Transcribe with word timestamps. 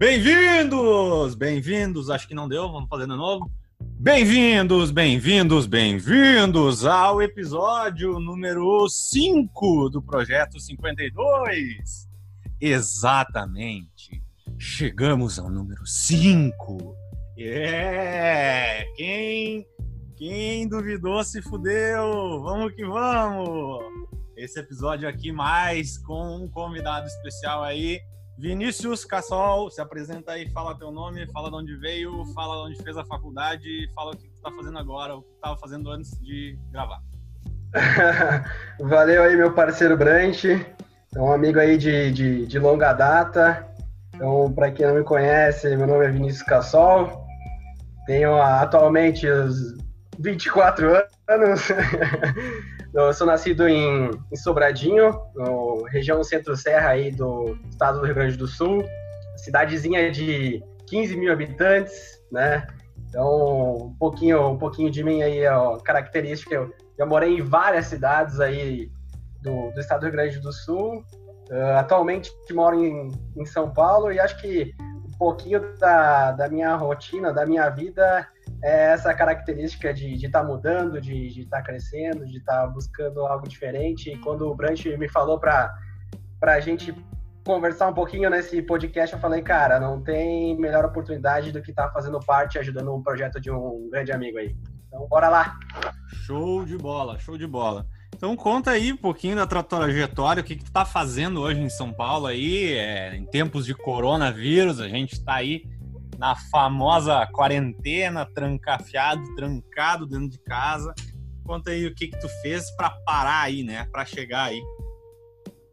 Bem-vindos! 0.00 1.34
Bem-vindos! 1.34 2.08
Acho 2.08 2.26
que 2.26 2.34
não 2.34 2.48
deu, 2.48 2.72
vamos 2.72 2.88
fazer 2.88 3.06
de 3.06 3.14
novo. 3.14 3.52
Bem-vindos, 3.78 4.90
bem-vindos, 4.90 5.66
bem-vindos 5.66 6.86
ao 6.86 7.20
episódio 7.20 8.18
número 8.18 8.88
5 8.88 9.90
do 9.90 10.00
Projeto 10.00 10.58
52. 10.58 12.08
Exatamente. 12.58 14.22
Chegamos 14.58 15.38
ao 15.38 15.50
número 15.50 15.86
5. 15.86 16.96
É! 17.36 18.86
Quem, 18.96 19.66
quem 20.16 20.66
duvidou 20.66 21.22
se 21.22 21.42
fudeu. 21.42 22.40
Vamos 22.42 22.72
que 22.72 22.86
vamos. 22.86 23.84
Esse 24.34 24.60
episódio 24.60 25.06
aqui 25.06 25.30
mais 25.30 25.98
com 25.98 26.42
um 26.42 26.48
convidado 26.48 27.06
especial 27.06 27.62
aí, 27.62 28.00
Vinícius 28.40 29.04
Cassol, 29.04 29.70
se 29.70 29.82
apresenta 29.82 30.32
aí, 30.32 30.48
fala 30.48 30.74
teu 30.74 30.90
nome, 30.90 31.30
fala 31.30 31.50
de 31.50 31.56
onde 31.56 31.76
veio, 31.76 32.24
fala 32.34 32.64
onde 32.64 32.82
fez 32.82 32.96
a 32.96 33.04
faculdade, 33.04 33.86
fala 33.94 34.12
o 34.12 34.16
que 34.16 34.26
tu 34.30 34.40
tá 34.40 34.50
fazendo 34.50 34.78
agora, 34.78 35.14
o 35.14 35.22
que 35.22 35.28
tu 35.28 35.40
tava 35.42 35.58
fazendo 35.58 35.90
antes 35.90 36.18
de 36.22 36.58
gravar. 36.72 37.02
Valeu 38.80 39.24
aí, 39.24 39.36
meu 39.36 39.52
parceiro 39.52 39.94
Brant, 39.94 40.42
é 40.46 41.20
um 41.20 41.30
amigo 41.30 41.60
aí 41.60 41.76
de, 41.76 42.10
de, 42.12 42.46
de 42.46 42.58
longa 42.58 42.94
data. 42.94 43.68
Então, 44.14 44.50
para 44.54 44.70
quem 44.70 44.86
não 44.86 44.94
me 44.94 45.04
conhece, 45.04 45.76
meu 45.76 45.86
nome 45.86 46.06
é 46.06 46.10
Vinícius 46.10 46.42
Cassol, 46.42 47.26
tenho 48.06 48.40
atualmente 48.40 49.28
os 49.28 49.76
24 50.18 50.94
anos. 51.28 51.68
Eu 52.92 53.12
sou 53.12 53.26
nascido 53.26 53.68
em, 53.68 54.10
em 54.32 54.36
Sobradinho, 54.36 55.12
no, 55.34 55.84
região 55.84 56.22
centro-serra 56.24 56.90
aí 56.90 57.12
do 57.12 57.56
estado 57.70 58.00
do 58.00 58.04
Rio 58.04 58.14
Grande 58.16 58.36
do 58.36 58.48
Sul, 58.48 58.84
cidadezinha 59.36 60.10
de 60.10 60.60
15 60.88 61.16
mil 61.16 61.32
habitantes, 61.32 62.20
né? 62.32 62.66
Então, 63.08 63.76
um 63.76 63.94
pouquinho, 63.94 64.48
um 64.48 64.58
pouquinho 64.58 64.90
de 64.90 65.04
mim 65.04 65.22
aí, 65.22 65.46
ó, 65.46 65.76
característica. 65.78 66.54
Eu 66.54 66.74
já 66.98 67.06
morei 67.06 67.38
em 67.38 67.42
várias 67.42 67.86
cidades 67.86 68.40
aí 68.40 68.90
do, 69.40 69.70
do 69.70 69.80
estado 69.80 70.00
do 70.00 70.06
Rio 70.06 70.12
Grande 70.12 70.40
do 70.40 70.52
Sul. 70.52 71.04
Uh, 71.48 71.78
atualmente 71.78 72.32
moro 72.52 72.84
em, 72.84 73.08
em 73.36 73.46
São 73.46 73.72
Paulo 73.72 74.12
e 74.12 74.20
acho 74.20 74.40
que 74.40 74.72
um 74.80 75.18
pouquinho 75.18 75.76
da, 75.78 76.32
da 76.32 76.48
minha 76.48 76.74
rotina, 76.76 77.32
da 77.32 77.44
minha 77.46 77.68
vida 77.68 78.26
é 78.62 78.92
essa 78.92 79.12
característica 79.14 79.92
de 79.92 80.14
estar 80.14 80.40
tá 80.40 80.46
mudando, 80.46 81.00
de 81.00 81.40
estar 81.40 81.58
tá 81.58 81.62
crescendo, 81.62 82.26
de 82.26 82.38
estar 82.38 82.62
tá 82.62 82.66
buscando 82.66 83.20
algo 83.26 83.48
diferente. 83.48 84.10
E 84.10 84.18
quando 84.18 84.48
o 84.48 84.54
Brant 84.54 84.84
me 84.86 85.08
falou 85.08 85.38
para 85.38 85.72
a 86.42 86.60
gente 86.60 86.94
conversar 87.44 87.88
um 87.88 87.94
pouquinho 87.94 88.28
nesse 88.28 88.60
podcast, 88.62 89.14
eu 89.14 89.20
falei, 89.20 89.42
cara, 89.42 89.80
não 89.80 90.02
tem 90.02 90.56
melhor 90.58 90.84
oportunidade 90.84 91.52
do 91.52 91.62
que 91.62 91.70
estar 91.70 91.88
tá 91.88 91.92
fazendo 91.92 92.20
parte, 92.20 92.58
ajudando 92.58 92.94
um 92.94 93.02
projeto 93.02 93.40
de 93.40 93.50
um 93.50 93.88
grande 93.90 94.12
amigo 94.12 94.38
aí. 94.38 94.54
Então, 94.88 95.06
bora 95.08 95.28
lá! 95.28 95.58
Show 96.26 96.64
de 96.64 96.76
bola, 96.76 97.18
show 97.18 97.38
de 97.38 97.46
bola. 97.46 97.86
Então 98.14 98.36
conta 98.36 98.72
aí 98.72 98.92
um 98.92 98.96
pouquinho 98.96 99.36
da 99.36 99.46
tua 99.46 99.62
trajetória, 99.62 100.42
o 100.42 100.44
que, 100.44 100.56
que 100.56 100.64
tu 100.64 100.70
tá 100.72 100.84
fazendo 100.84 101.40
hoje 101.40 101.60
em 101.60 101.70
São 101.70 101.90
Paulo 101.90 102.26
aí, 102.26 102.74
é, 102.74 103.16
em 103.16 103.24
tempos 103.24 103.64
de 103.64 103.72
coronavírus, 103.72 104.78
a 104.78 104.88
gente 104.88 105.14
está 105.14 105.36
aí 105.36 105.64
na 106.20 106.36
famosa 106.36 107.26
quarentena, 107.32 108.26
trancafiado, 108.26 109.22
trancado 109.34 110.06
dentro 110.06 110.28
de 110.28 110.38
casa. 110.40 110.92
Conta 111.46 111.70
aí 111.70 111.86
o 111.86 111.94
que 111.94 112.08
que 112.08 112.20
tu 112.20 112.28
fez 112.42 112.70
para 112.76 112.90
parar 113.06 113.40
aí, 113.40 113.62
né? 113.62 113.88
Para 113.90 114.04
chegar 114.04 114.44
aí. 114.44 114.60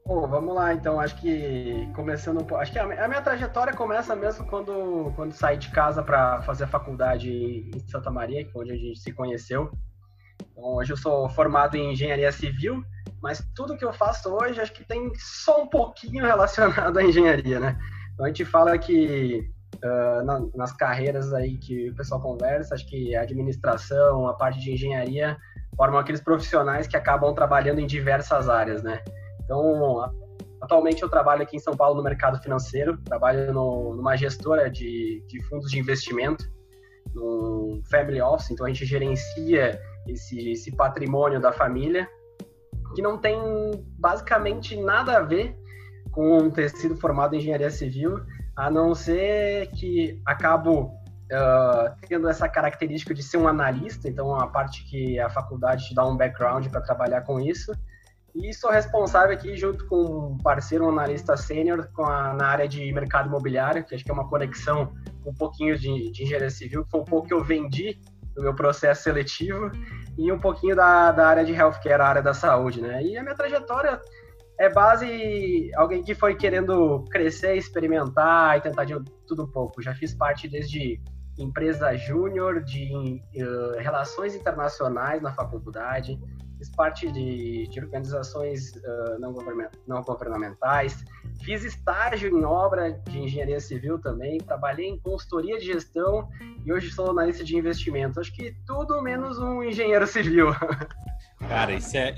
Bom, 0.05 0.25
vamos 0.25 0.55
lá, 0.55 0.73
então. 0.73 1.01
Acho 1.01 1.19
que 1.19 1.91
começando, 1.93 2.55
acho 2.55 2.71
que 2.71 2.79
a 2.79 3.07
minha 3.09 3.21
trajetória 3.21 3.73
começa 3.73 4.15
mesmo 4.15 4.45
quando 4.45 5.11
quando 5.17 5.33
saí 5.33 5.57
de 5.57 5.69
casa 5.69 6.01
para 6.01 6.41
fazer 6.43 6.63
a 6.63 6.67
faculdade 6.67 7.29
em 7.29 7.79
Santa 7.89 8.09
Maria, 8.09 8.49
foi 8.49 8.63
onde 8.63 8.71
a 8.71 8.77
gente 8.77 8.99
se 8.99 9.11
conheceu. 9.11 9.69
Então, 10.49 10.63
hoje 10.75 10.93
eu 10.93 10.97
sou 10.97 11.27
formado 11.27 11.75
em 11.75 11.91
engenharia 11.91 12.31
civil, 12.31 12.81
mas 13.21 13.45
tudo 13.53 13.75
que 13.75 13.83
eu 13.83 13.91
faço 13.91 14.29
hoje 14.29 14.61
acho 14.61 14.71
que 14.71 14.87
tem 14.87 15.11
só 15.15 15.61
um 15.63 15.67
pouquinho 15.67 16.23
relacionado 16.25 16.97
à 16.97 17.03
engenharia, 17.03 17.59
né? 17.59 17.77
Então 18.13 18.25
a 18.25 18.29
gente 18.29 18.45
fala 18.45 18.77
que 18.77 19.56
uh, 19.83 20.23
na, 20.23 20.45
nas 20.55 20.71
carreiras 20.73 21.33
aí 21.33 21.57
que 21.57 21.89
o 21.89 21.95
pessoal 21.95 22.21
conversa, 22.21 22.75
acho 22.75 22.87
que 22.87 23.15
a 23.15 23.21
administração, 23.21 24.27
a 24.27 24.33
parte 24.33 24.59
de 24.59 24.71
engenharia, 24.71 25.37
formam 25.75 25.99
aqueles 25.99 26.21
profissionais 26.21 26.87
que 26.87 26.97
acabam 26.97 27.33
trabalhando 27.33 27.79
em 27.79 27.87
diversas 27.87 28.49
áreas, 28.49 28.83
né? 28.83 29.03
Então, 29.43 30.11
atualmente 30.61 31.01
eu 31.01 31.09
trabalho 31.09 31.43
aqui 31.43 31.55
em 31.55 31.59
São 31.59 31.75
Paulo 31.75 31.95
no 31.95 32.03
mercado 32.03 32.41
financeiro, 32.41 32.97
trabalho 33.03 33.53
no, 33.53 33.95
numa 33.95 34.15
gestora 34.15 34.69
de, 34.69 35.23
de 35.27 35.43
fundos 35.43 35.69
de 35.69 35.79
investimento, 35.79 36.49
no 37.13 37.81
Family 37.89 38.21
Office, 38.21 38.51
então 38.51 38.65
a 38.65 38.69
gente 38.69 38.85
gerencia 38.85 39.79
esse, 40.07 40.51
esse 40.51 40.75
patrimônio 40.75 41.39
da 41.39 41.51
família, 41.51 42.07
que 42.95 43.01
não 43.01 43.17
tem 43.17 43.39
basicamente 43.97 44.75
nada 44.75 45.17
a 45.17 45.21
ver 45.21 45.55
com 46.11 46.49
ter 46.49 46.69
sido 46.69 46.95
formado 46.95 47.35
em 47.35 47.39
engenharia 47.39 47.69
civil 47.69 48.19
a 48.57 48.71
não 48.71 48.95
ser 48.95 49.69
que 49.71 50.19
acabo 50.25 50.85
uh, 51.31 51.95
tendo 52.07 52.27
essa 52.27 52.49
característica 52.49 53.13
de 53.13 53.21
ser 53.21 53.37
um 53.37 53.47
analista, 53.47 54.09
então 54.09 54.33
a 54.33 54.47
parte 54.47 54.83
que 54.85 55.19
a 55.19 55.29
faculdade 55.29 55.87
te 55.87 55.93
dá 55.93 56.03
um 56.03 56.17
background 56.17 56.67
para 56.67 56.81
trabalhar 56.81 57.21
com 57.21 57.39
isso. 57.39 57.71
E 58.33 58.51
sou 58.53 58.71
responsável 58.71 59.35
aqui, 59.35 59.55
junto 59.55 59.85
com 59.87 60.33
um 60.33 60.37
parceiro, 60.37 60.85
um 60.85 60.89
analista 60.89 61.37
sênior 61.37 61.87
na 62.35 62.47
área 62.47 62.67
de 62.67 62.91
mercado 62.91 63.27
imobiliário, 63.27 63.83
que 63.83 63.93
acho 63.93 64.03
que 64.03 64.11
é 64.11 64.13
uma 64.13 64.27
conexão 64.27 64.91
um 65.25 65.33
pouquinho 65.33 65.77
de, 65.77 66.11
de 66.11 66.23
engenharia 66.23 66.49
civil, 66.49 66.83
que 66.83 66.91
foi 66.91 66.99
um 66.99 67.05
pouco 67.05 67.27
que 67.27 67.33
eu 67.33 67.43
vendi 67.43 67.99
no 68.35 68.43
meu 68.43 68.53
processo 68.53 69.03
seletivo, 69.03 69.71
e 70.17 70.31
um 70.31 70.39
pouquinho 70.39 70.75
da, 70.75 71.11
da 71.11 71.27
área 71.27 71.45
de 71.45 71.53
healthcare, 71.53 72.01
a 72.01 72.07
área 72.07 72.21
da 72.21 72.33
saúde, 72.33 72.81
né? 72.81 73.03
E 73.03 73.17
a 73.17 73.23
minha 73.23 73.35
trajetória 73.35 73.99
é 74.59 74.69
base 74.69 75.71
alguém 75.75 76.03
que 76.03 76.15
foi 76.15 76.35
querendo 76.35 77.03
crescer, 77.09 77.55
experimentar 77.55 78.57
e 78.57 78.61
tentar 78.61 78.85
de 78.85 78.95
tudo 79.27 79.43
um 79.43 79.47
pouco. 79.47 79.81
Já 79.81 79.93
fiz 79.93 80.13
parte 80.13 80.47
desde 80.47 80.99
empresa 81.37 81.95
júnior, 81.95 82.63
de 82.63 83.21
uh, 83.35 83.79
relações 83.79 84.33
internacionais 84.33 85.21
na 85.21 85.31
faculdade, 85.31 86.19
fiz 86.57 86.69
parte 86.71 87.11
de, 87.11 87.67
de 87.67 87.79
organizações 87.79 88.71
uh, 88.77 89.19
não, 89.19 89.35
não 89.87 90.01
governamentais, 90.01 91.05
fiz 91.43 91.63
estágio 91.63 92.35
em 92.35 92.43
obra 92.43 92.91
de 92.91 93.19
engenharia 93.19 93.59
civil 93.59 93.99
também, 93.99 94.39
trabalhei 94.39 94.87
em 94.87 94.99
consultoria 94.99 95.59
de 95.59 95.65
gestão 95.65 96.27
e 96.65 96.73
hoje 96.73 96.89
sou 96.89 97.11
analista 97.11 97.43
de 97.43 97.55
investimento. 97.55 98.19
Acho 98.19 98.33
que 98.33 98.55
tudo 98.65 98.99
menos 99.01 99.37
um 99.37 99.61
engenheiro 99.61 100.07
civil. 100.07 100.47
Cara, 101.47 101.73
isso 101.73 101.95
é, 101.95 102.15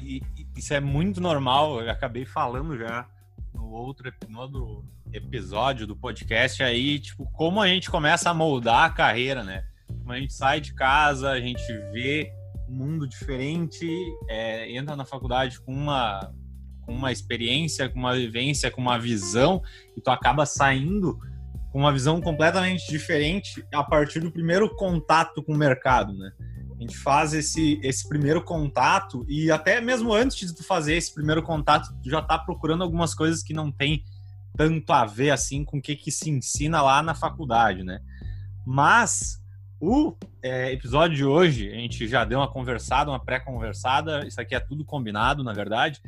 isso 0.59 0.73
é 0.73 0.79
muito 0.79 1.19
normal. 1.19 1.81
Eu 1.81 1.89
acabei 1.89 2.25
falando 2.25 2.77
já 2.77 3.07
no 3.53 3.71
outro, 3.71 4.11
no 4.27 4.39
outro 4.39 4.85
episódio 5.11 5.87
do 5.87 5.95
podcast 5.95 6.61
aí, 6.61 6.99
tipo, 6.99 7.25
como 7.31 7.61
a 7.61 7.67
gente 7.67 7.89
começa 7.89 8.29
a 8.29 8.33
moldar 8.33 8.83
a 8.83 8.89
carreira, 8.89 9.43
né? 9.43 9.65
Como 9.87 10.11
a 10.11 10.19
gente 10.19 10.33
sai 10.33 10.61
de 10.61 10.73
casa, 10.73 11.31
a 11.31 11.39
gente 11.39 11.65
vê 11.91 12.31
um 12.67 12.73
mundo 12.73 13.07
diferente, 13.07 13.89
é, 14.27 14.71
entra 14.71 14.95
na 14.95 15.05
faculdade 15.05 15.59
com 15.61 15.73
uma, 15.73 16.31
com 16.81 16.93
uma 16.93 17.11
experiência, 17.11 17.89
com 17.89 17.97
uma 17.97 18.13
vivência, 18.13 18.69
com 18.69 18.81
uma 18.81 18.99
visão, 18.99 19.63
e 19.97 20.01
tu 20.01 20.11
acaba 20.11 20.45
saindo 20.45 21.17
com 21.71 21.79
uma 21.79 21.91
visão 21.91 22.19
completamente 22.19 22.87
diferente 22.89 23.65
a 23.73 23.83
partir 23.83 24.19
do 24.19 24.31
primeiro 24.31 24.75
contato 24.75 25.41
com 25.41 25.53
o 25.53 25.57
mercado, 25.57 26.13
né? 26.13 26.31
A 26.79 26.81
gente 26.81 26.97
faz 26.97 27.34
esse, 27.34 27.78
esse 27.84 28.07
primeiro 28.07 28.41
contato 28.41 29.25
e 29.28 29.51
até 29.51 29.81
mesmo 29.81 30.13
antes 30.13 30.47
de 30.47 30.56
tu 30.56 30.63
fazer 30.63 30.95
esse 30.95 31.13
primeiro 31.13 31.44
contato, 31.44 31.94
tu 32.01 32.09
já 32.09 32.22
tá 32.22 32.40
procurando 32.40 32.84
algumas 32.84 33.13
coisas 33.13 33.44
que 33.44 33.53
não 33.53 33.69
tem 33.69 34.01
tanto 34.56 34.94
a 34.94 35.06
ver 35.06 35.31
assim 35.31 35.65
com 35.65 35.77
o 35.77 35.81
que, 35.81 35.94
que 35.94 36.09
se 36.09 36.30
ensina 36.30 36.81
lá 36.81 37.03
na 37.03 37.13
faculdade, 37.13 37.83
né? 37.83 38.00
Mas 38.65 39.44
o 39.77 40.15
é, 40.42 40.71
episódio 40.71 41.18
de 41.18 41.25
hoje, 41.25 41.69
a 41.69 41.75
gente 41.75 42.07
já 42.07 42.24
deu 42.24 42.39
uma 42.39 42.50
conversada, 42.50 43.12
uma 43.12 43.19
pré-conversada, 43.19 44.25
isso 44.25 44.39
aqui 44.39 44.56
é 44.56 44.59
tudo 44.59 44.86
combinado, 44.86 45.44
na 45.44 45.51
verdade. 45.51 46.01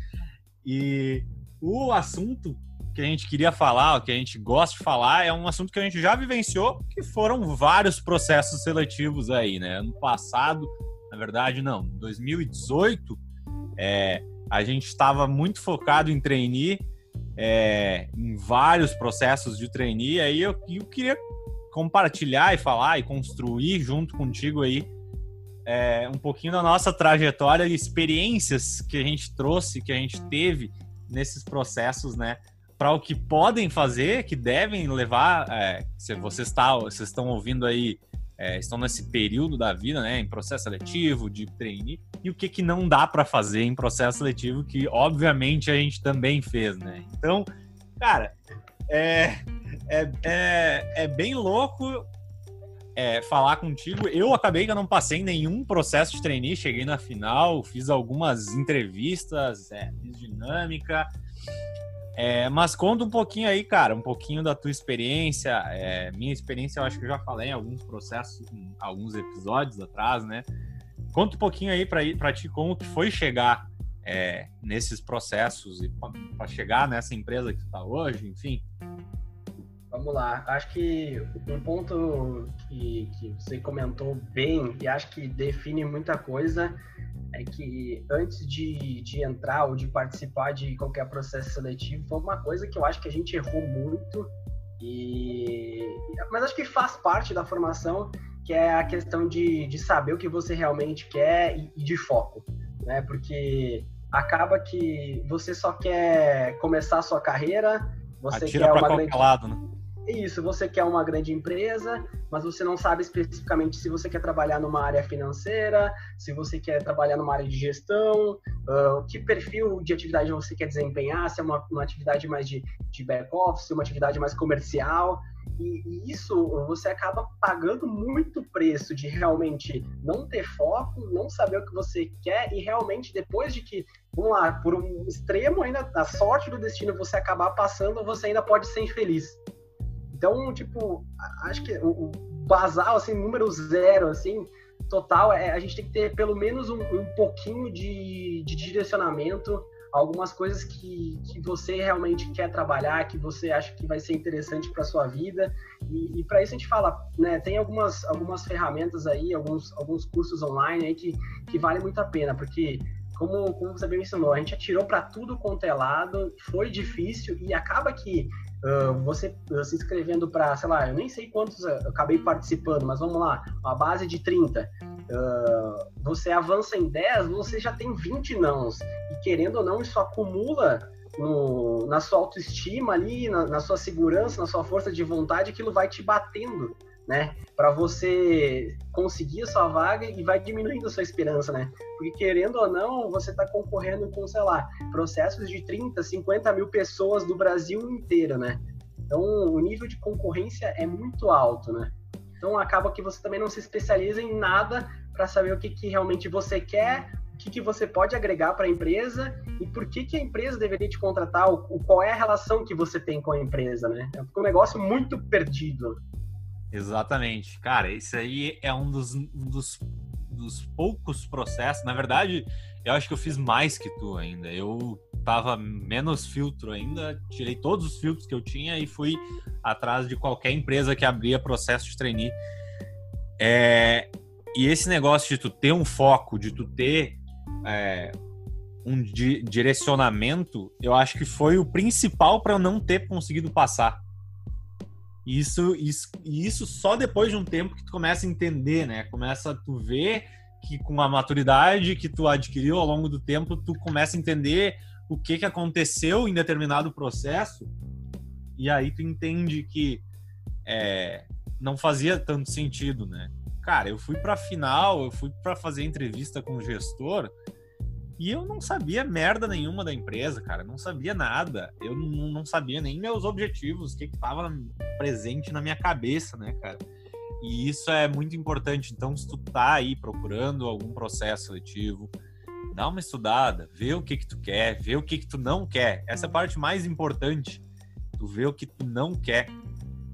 E 0.65 1.25
o 1.59 1.91
assunto 1.91 2.57
que 2.93 3.01
a 3.01 3.05
gente 3.05 3.27
queria 3.27 3.51
falar, 3.51 3.95
o 3.95 4.01
que 4.01 4.11
a 4.11 4.15
gente 4.15 4.37
gosta 4.37 4.77
de 4.77 4.83
falar, 4.83 5.25
é 5.25 5.31
um 5.31 5.47
assunto 5.47 5.71
que 5.71 5.79
a 5.79 5.83
gente 5.83 6.01
já 6.01 6.15
vivenciou, 6.15 6.83
que 6.89 7.03
foram 7.03 7.55
vários 7.55 7.99
processos 7.99 8.63
seletivos 8.63 9.29
aí, 9.29 9.59
né? 9.59 9.81
No 9.81 9.93
passado, 9.93 10.67
na 11.11 11.17
verdade, 11.17 11.61
não, 11.61 11.83
em 11.83 11.97
2018, 11.99 13.17
é, 13.77 14.23
a 14.49 14.63
gente 14.63 14.87
estava 14.87 15.27
muito 15.27 15.61
focado 15.61 16.11
em 16.11 16.19
trainee, 16.19 16.79
é, 17.37 18.09
em 18.15 18.35
vários 18.35 18.93
processos 18.93 19.57
de 19.57 19.71
trainee, 19.71 20.19
aí 20.19 20.41
eu, 20.41 20.55
eu 20.69 20.85
queria 20.85 21.17
compartilhar 21.71 22.53
e 22.53 22.57
falar 22.57 22.99
e 22.99 23.03
construir 23.03 23.79
junto 23.79 24.15
contigo 24.17 24.61
aí 24.61 24.85
é, 25.65 26.09
um 26.09 26.17
pouquinho 26.17 26.53
da 26.53 26.61
nossa 26.61 26.91
trajetória 26.91 27.65
e 27.65 27.73
experiências 27.73 28.81
que 28.81 28.97
a 28.97 29.03
gente 29.03 29.33
trouxe, 29.35 29.81
que 29.81 29.91
a 29.91 29.95
gente 29.95 30.21
teve 30.27 30.71
nesses 31.09 31.43
processos, 31.43 32.15
né? 32.15 32.37
Para 32.81 32.93
o 32.93 32.99
que 32.99 33.13
podem 33.13 33.69
fazer, 33.69 34.23
que 34.23 34.35
devem 34.35 34.87
levar. 34.87 35.45
É, 35.51 35.85
se 35.99 36.15
vocês 36.15 36.51
estão 36.99 37.27
ouvindo 37.27 37.67
aí, 37.67 37.99
é, 38.35 38.57
estão 38.57 38.75
nesse 38.75 39.11
período 39.11 39.55
da 39.55 39.71
vida, 39.71 40.01
né, 40.01 40.17
em 40.17 40.27
processo 40.27 40.63
seletivo, 40.63 41.29
de 41.29 41.45
treine, 41.45 42.01
e 42.23 42.31
o 42.31 42.33
que, 42.33 42.49
que 42.49 42.63
não 42.63 42.89
dá 42.89 43.05
para 43.05 43.23
fazer 43.23 43.61
em 43.61 43.75
processo 43.75 44.17
seletivo, 44.17 44.63
que 44.63 44.87
obviamente 44.87 45.69
a 45.69 45.75
gente 45.75 46.01
também 46.01 46.41
fez, 46.41 46.75
né? 46.79 47.05
Então, 47.13 47.45
cara, 47.99 48.33
é, 48.89 49.35
é, 49.87 50.11
é, 50.23 50.93
é 51.03 51.07
bem 51.07 51.35
louco 51.35 52.03
é, 52.95 53.21
falar 53.21 53.57
contigo. 53.57 54.07
Eu 54.07 54.33
acabei 54.33 54.65
que 54.65 54.71
eu 54.71 54.75
não 54.75 54.87
passei 54.87 55.19
em 55.19 55.23
nenhum 55.23 55.63
processo 55.63 56.13
de 56.13 56.21
trainee, 56.23 56.55
cheguei 56.55 56.83
na 56.83 56.97
final, 56.97 57.61
fiz 57.61 57.91
algumas 57.91 58.47
entrevistas, 58.47 59.71
é, 59.71 59.91
fiz 60.01 60.17
dinâmica. 60.17 61.07
É, 62.15 62.49
mas 62.49 62.75
conta 62.75 63.03
um 63.03 63.09
pouquinho 63.09 63.47
aí, 63.47 63.63
cara, 63.63 63.95
um 63.95 64.01
pouquinho 64.01 64.43
da 64.43 64.53
tua 64.53 64.69
experiência. 64.69 65.51
É, 65.69 66.11
minha 66.11 66.33
experiência, 66.33 66.79
eu 66.79 66.83
acho 66.83 66.99
que 66.99 67.05
eu 67.05 67.09
já 67.09 67.19
falei 67.19 67.49
em 67.49 67.53
alguns 67.53 67.83
processos, 67.83 68.45
em 68.51 68.75
alguns 68.79 69.15
episódios 69.15 69.79
atrás, 69.79 70.25
né? 70.25 70.43
Conta 71.13 71.35
um 71.35 71.39
pouquinho 71.39 71.71
aí 71.71 71.85
para 71.85 72.33
ti 72.33 72.47
como 72.49 72.75
que 72.75 72.85
foi 72.85 73.09
chegar 73.09 73.69
é, 74.03 74.47
nesses 74.61 74.99
processos 74.99 75.81
e 75.81 75.89
para 76.37 76.47
chegar 76.47 76.87
nessa 76.87 77.13
empresa 77.15 77.53
que 77.53 77.59
tu 77.59 77.69
tá 77.69 77.83
hoje, 77.83 78.27
enfim. 78.27 78.61
Vamos 79.89 80.13
lá. 80.13 80.43
Acho 80.47 80.71
que 80.71 81.21
um 81.47 81.59
ponto 81.59 82.49
que, 82.69 83.09
que 83.19 83.29
você 83.37 83.57
comentou 83.57 84.15
bem 84.15 84.75
e 84.81 84.87
acho 84.87 85.09
que 85.09 85.27
define 85.27 85.83
muita 85.83 86.17
coisa 86.17 86.73
é 87.33 87.43
que 87.43 88.05
antes 88.09 88.45
de, 88.47 89.01
de 89.01 89.23
entrar 89.23 89.65
ou 89.65 89.75
de 89.75 89.87
participar 89.87 90.51
de 90.51 90.75
qualquer 90.75 91.09
processo 91.09 91.51
seletivo, 91.51 92.07
foi 92.07 92.19
uma 92.19 92.37
coisa 92.37 92.67
que 92.67 92.77
eu 92.77 92.85
acho 92.85 93.01
que 93.01 93.07
a 93.07 93.11
gente 93.11 93.35
errou 93.35 93.61
muito, 93.67 94.29
e 94.81 95.85
mas 96.29 96.43
acho 96.43 96.55
que 96.55 96.65
faz 96.65 96.97
parte 96.97 97.33
da 97.33 97.45
formação, 97.45 98.11
que 98.45 98.53
é 98.53 98.73
a 98.73 98.83
questão 98.83 99.27
de, 99.27 99.67
de 99.67 99.77
saber 99.77 100.13
o 100.13 100.17
que 100.17 100.27
você 100.27 100.53
realmente 100.53 101.07
quer 101.07 101.57
e, 101.57 101.71
e 101.75 101.83
de 101.83 101.97
foco, 101.97 102.43
né? 102.83 103.01
Porque 103.01 103.85
acaba 104.11 104.59
que 104.59 105.23
você 105.29 105.53
só 105.53 105.73
quer 105.73 106.57
começar 106.59 106.99
a 106.99 107.01
sua 107.01 107.21
carreira, 107.21 107.87
você 108.21 108.45
Atira 108.45 108.65
quer 108.65 108.73
uma 108.73 108.95
grande... 108.95 109.17
lado, 109.17 109.47
né? 109.47 109.71
Isso, 110.07 110.41
você 110.41 110.67
quer 110.67 110.83
uma 110.83 111.03
grande 111.03 111.31
empresa, 111.31 112.03
mas 112.31 112.43
você 112.43 112.63
não 112.63 112.75
sabe 112.75 113.03
especificamente 113.03 113.77
se 113.77 113.87
você 113.87 114.09
quer 114.09 114.19
trabalhar 114.19 114.59
numa 114.59 114.83
área 114.83 115.03
financeira, 115.03 115.93
se 116.17 116.33
você 116.33 116.59
quer 116.59 116.83
trabalhar 116.83 117.17
numa 117.17 117.33
área 117.33 117.47
de 117.47 117.55
gestão, 117.55 118.31
uh, 118.33 119.05
que 119.07 119.19
perfil 119.19 119.79
de 119.81 119.93
atividade 119.93 120.31
você 120.31 120.55
quer 120.55 120.67
desempenhar, 120.67 121.29
se 121.29 121.39
é 121.39 121.43
uma, 121.43 121.65
uma 121.71 121.83
atividade 121.83 122.27
mais 122.27 122.49
de, 122.49 122.63
de 122.89 123.03
back-office, 123.03 123.69
uma 123.69 123.83
atividade 123.83 124.19
mais 124.19 124.33
comercial. 124.33 125.21
E, 125.59 125.83
e, 125.85 126.11
isso 126.11 126.47
você 126.65 126.89
acaba 126.89 127.27
pagando 127.39 127.85
muito 127.85 128.41
preço 128.51 128.95
de 128.95 129.07
realmente 129.07 129.85
não 130.03 130.27
ter 130.27 130.43
foco, 130.43 131.01
não 131.11 131.29
saber 131.29 131.57
o 131.57 131.65
que 131.65 131.73
você 131.73 132.11
quer 132.23 132.51
e 132.51 132.61
realmente 132.61 133.13
depois 133.13 133.53
de 133.53 133.61
que, 133.61 133.85
vamos 134.15 134.31
lá, 134.31 134.53
por 134.53 134.73
um 134.73 135.05
extremo 135.07 135.61
ainda 135.61 135.83
da 135.83 136.05
sorte 136.05 136.49
do 136.49 136.57
destino 136.57 136.97
você 136.97 137.17
acabar 137.17 137.51
passando, 137.51 138.03
você 138.03 138.27
ainda 138.27 138.41
pode 138.41 138.67
ser 138.67 138.81
infeliz. 138.81 139.40
Então, 140.21 140.53
tipo, 140.53 141.03
acho 141.45 141.63
que 141.63 141.75
o, 141.79 142.11
basal, 142.45 142.97
assim, 142.97 143.11
número 143.11 143.49
zero, 143.49 144.07
assim, 144.07 144.45
total, 144.87 145.33
é, 145.33 145.49
a 145.49 145.59
gente 145.59 145.75
tem 145.75 145.85
que 145.85 145.91
ter 145.91 146.15
pelo 146.15 146.35
menos 146.35 146.69
um, 146.69 146.79
um 146.79 147.05
pouquinho 147.15 147.73
de, 147.73 148.43
de, 148.45 148.55
direcionamento, 148.55 149.59
algumas 149.91 150.31
coisas 150.31 150.63
que, 150.63 151.19
que 151.25 151.41
você 151.41 151.77
realmente 151.77 152.29
quer 152.33 152.51
trabalhar, 152.51 153.07
que 153.07 153.17
você 153.17 153.49
acha 153.51 153.73
que 153.73 153.87
vai 153.87 153.99
ser 153.99 154.13
interessante 154.13 154.69
para 154.69 154.83
sua 154.83 155.07
vida. 155.07 155.51
E, 155.89 156.19
e 156.19 156.23
para 156.23 156.43
isso 156.43 156.53
a 156.53 156.57
gente 156.59 156.67
fala, 156.67 157.03
né, 157.17 157.39
tem 157.39 157.57
algumas, 157.57 158.05
algumas 158.05 158.45
ferramentas 158.45 159.07
aí, 159.07 159.33
alguns, 159.33 159.75
alguns 159.75 160.05
cursos 160.05 160.43
online 160.43 160.85
aí 160.85 160.93
que, 160.93 161.17
que 161.47 161.57
valem 161.57 161.81
muito 161.81 161.97
a 161.97 162.05
pena, 162.05 162.35
porque 162.35 162.77
como, 163.17 163.55
como 163.55 163.71
você 163.71 163.87
bem 163.87 163.97
mencionou, 163.97 164.33
a 164.33 164.37
gente 164.37 164.53
atirou 164.53 164.85
para 164.85 165.01
tudo 165.01 165.35
quanto 165.35 165.63
é 165.63 165.73
lado, 165.73 166.31
foi 166.51 166.69
difícil 166.69 167.35
e 167.39 167.55
acaba 167.55 167.91
que 167.91 168.29
Uh, 168.63 168.93
você 169.03 169.35
uh, 169.49 169.63
se 169.63 169.75
inscrevendo 169.75 170.29
para, 170.29 170.55
sei 170.55 170.69
lá, 170.69 170.87
eu 170.87 170.93
nem 170.93 171.09
sei 171.09 171.27
quantos 171.29 171.63
eu 171.63 171.75
acabei 171.89 172.19
participando, 172.19 172.85
mas 172.85 172.99
vamos 172.99 173.19
lá, 173.19 173.43
uma 173.59 173.75
base 173.75 174.05
de 174.05 174.19
30. 174.19 174.69
Uh, 174.83 175.91
você 176.03 176.31
avança 176.31 176.77
em 176.77 176.87
10, 176.87 177.27
você 177.27 177.59
já 177.59 177.73
tem 177.73 177.95
20 177.95 178.37
nãos. 178.37 178.79
E 178.81 179.15
querendo 179.23 179.57
ou 179.57 179.63
não, 179.63 179.81
isso 179.81 179.99
acumula 179.99 180.91
no, 181.17 181.85
na 181.87 181.99
sua 181.99 182.19
autoestima 182.19 182.93
ali, 182.93 183.29
na, 183.29 183.45
na 183.47 183.59
sua 183.59 183.77
segurança, 183.77 184.39
na 184.39 184.47
sua 184.47 184.63
força 184.63 184.91
de 184.91 185.03
vontade, 185.03 185.49
aquilo 185.49 185.71
vai 185.71 185.87
te 185.87 186.03
batendo 186.03 186.75
né? 187.11 187.35
Para 187.57 187.71
você 187.71 188.77
conseguir 188.93 189.45
sua 189.45 189.67
vaga 189.67 190.05
e 190.05 190.23
vai 190.23 190.39
diminuindo 190.39 190.89
sua 190.89 191.03
esperança, 191.03 191.51
né? 191.51 191.69
Porque 191.97 192.11
querendo 192.11 192.55
ou 192.55 192.71
não, 192.71 193.11
você 193.11 193.31
está 193.31 193.45
concorrendo 193.51 194.09
com, 194.11 194.25
sei 194.25 194.41
lá, 194.41 194.65
processos 194.93 195.49
de 195.49 195.61
30, 195.61 196.01
50 196.01 196.53
mil 196.53 196.69
pessoas 196.69 197.27
do 197.27 197.35
Brasil 197.35 197.81
inteiro, 197.91 198.37
né? 198.37 198.57
Então 198.97 199.19
o 199.19 199.59
nível 199.59 199.89
de 199.89 199.99
concorrência 199.99 200.73
é 200.77 200.87
muito 200.87 201.29
alto, 201.29 201.73
né? 201.73 201.91
Então 202.37 202.57
acaba 202.57 202.89
que 202.93 203.01
você 203.01 203.21
também 203.21 203.41
não 203.41 203.49
se 203.49 203.59
especializa 203.59 204.21
em 204.21 204.33
nada 204.33 204.89
para 205.11 205.27
saber 205.27 205.51
o 205.51 205.59
que, 205.59 205.69
que 205.69 205.89
realmente 205.89 206.29
você 206.29 206.61
quer, 206.61 207.11
o 207.33 207.37
que, 207.37 207.49
que 207.49 207.59
você 207.59 207.85
pode 207.85 208.15
agregar 208.15 208.53
para 208.53 208.67
a 208.67 208.69
empresa 208.69 209.35
e 209.59 209.67
por 209.67 209.85
que, 209.85 210.05
que 210.05 210.15
a 210.15 210.21
empresa 210.21 210.57
deveria 210.57 210.87
te 210.87 210.97
contratar, 210.97 211.51
o, 211.51 211.77
qual 211.83 212.01
é 212.01 212.09
a 212.09 212.15
relação 212.15 212.63
que 212.63 212.73
você 212.73 213.01
tem 213.01 213.21
com 213.21 213.33
a 213.33 213.39
empresa, 213.39 213.89
né? 213.89 214.09
É 214.15 214.39
um 214.39 214.43
negócio 214.43 214.79
muito 214.79 215.21
perdido. 215.25 215.97
Exatamente. 216.71 217.59
Cara, 217.59 217.91
isso 217.91 218.15
aí 218.15 218.57
é 218.61 218.73
um 218.73 218.89
dos, 218.89 219.13
um 219.15 219.27
dos, 219.49 219.79
dos 220.29 220.65
poucos 220.75 221.25
processos. 221.25 221.83
Na 221.83 221.93
verdade, 221.93 222.45
eu 222.85 222.93
acho 222.93 223.07
que 223.07 223.13
eu 223.13 223.17
fiz 223.17 223.37
mais 223.37 223.77
que 223.77 223.89
tu 223.97 224.17
ainda. 224.17 224.51
Eu 224.51 224.99
tava 225.23 225.55
menos 225.55 226.25
filtro 226.25 226.71
ainda, 226.71 227.21
tirei 227.29 227.55
todos 227.55 227.85
os 227.85 227.99
filtros 227.99 228.25
que 228.25 228.33
eu 228.33 228.41
tinha 228.41 228.79
e 228.79 228.87
fui 228.87 229.15
atrás 229.63 230.07
de 230.07 230.15
qualquer 230.15 230.51
empresa 230.51 230.95
que 230.95 231.05
abria 231.05 231.37
processo 231.37 231.85
de 231.85 231.95
trainee. 231.95 232.31
É, 233.39 234.09
e 234.55 234.67
esse 234.67 234.89
negócio 234.89 235.29
de 235.29 235.37
tu 235.37 235.49
ter 235.49 235.71
um 235.71 235.85
foco, 235.85 236.39
de 236.39 236.51
tu 236.51 236.65
ter 236.65 237.17
é, 237.65 238.11
um 238.85 239.01
di 239.01 239.41
direcionamento, 239.43 240.71
eu 240.81 240.93
acho 240.93 241.17
que 241.17 241.25
foi 241.25 241.57
o 241.57 241.65
principal 241.65 242.41
para 242.41 242.53
eu 242.53 242.59
não 242.59 242.79
ter 242.79 243.07
conseguido 243.07 243.51
passar. 243.51 243.99
Isso, 245.25 245.75
isso, 245.75 246.09
isso 246.25 246.65
só 246.65 246.95
depois 246.95 247.29
de 247.29 247.35
um 247.35 247.45
tempo 247.45 247.75
que 247.75 247.85
tu 247.85 247.91
começa 247.91 248.25
a 248.25 248.29
entender, 248.29 248.87
né? 248.87 249.03
Começa 249.05 249.51
a 249.51 249.55
tu 249.55 249.77
ver 249.77 250.25
que 250.67 250.77
com 250.79 250.99
a 251.01 251.09
maturidade 251.09 251.95
que 251.95 252.09
tu 252.09 252.27
adquiriu 252.27 252.77
ao 252.77 252.85
longo 252.85 253.09
do 253.09 253.19
tempo, 253.19 253.55
tu 253.57 253.73
começa 253.79 254.15
a 254.15 254.19
entender 254.19 254.77
o 255.09 255.17
que, 255.17 255.37
que 255.37 255.45
aconteceu 255.45 256.27
em 256.27 256.33
determinado 256.33 256.91
processo 256.91 257.67
e 258.57 258.69
aí 258.69 258.91
tu 258.91 259.01
entende 259.01 259.63
que 259.63 260.01
é, 260.65 261.25
não 261.59 261.75
fazia 261.75 262.17
tanto 262.17 262.51
sentido, 262.51 263.05
né? 263.05 263.29
Cara, 263.61 263.89
eu 263.89 263.97
fui 263.97 264.15
para 264.15 264.37
final, 264.37 265.03
eu 265.03 265.11
fui 265.11 265.29
para 265.43 265.55
fazer 265.55 265.83
entrevista 265.83 266.41
com 266.41 266.57
o 266.57 266.61
gestor 266.61 267.29
e 268.21 268.29
eu 268.29 268.45
não 268.45 268.61
sabia 268.61 269.03
merda 269.03 269.47
nenhuma 269.47 269.83
da 269.83 269.91
empresa, 269.91 270.39
cara. 270.39 270.63
Não 270.63 270.77
sabia 270.77 271.11
nada. 271.11 271.73
Eu 271.81 271.95
não, 271.95 272.45
sabia 272.45 272.79
nem 272.79 272.99
meus 272.99 273.25
objetivos, 273.25 273.93
o 273.93 273.97
que 273.97 274.03
estava 274.03 274.55
presente 274.99 275.51
na 275.51 275.59
minha 275.59 275.75
cabeça, 275.75 276.37
né, 276.37 276.53
cara? 276.61 276.77
E 277.41 277.67
isso 277.67 277.89
é 277.89 278.07
muito 278.07 278.35
importante. 278.35 278.93
Então, 278.93 279.17
se 279.17 279.27
tu 279.27 279.37
tá 279.37 279.73
aí 279.73 279.95
procurando 279.95 280.67
algum 280.67 280.93
processo 280.93 281.47
seletivo, 281.47 282.11
dá 282.75 282.87
uma 282.87 282.99
estudada, 282.99 283.67
vê 283.73 283.95
o 283.95 284.03
que 284.03 284.15
que 284.15 284.27
tu 284.27 284.37
quer, 284.39 284.79
vê 284.79 284.95
o 284.95 285.01
que 285.01 285.17
que 285.17 285.25
tu 285.25 285.39
não 285.39 285.65
quer. 285.65 286.03
Essa 286.07 286.27
é 286.27 286.29
a 286.29 286.31
parte 286.31 286.59
mais 286.59 286.85
importante. 286.85 287.59
Tu 288.19 288.27
vê 288.27 288.45
o 288.45 288.53
que 288.53 288.67
tu 288.67 288.85
não 288.85 289.15
quer. 289.15 289.47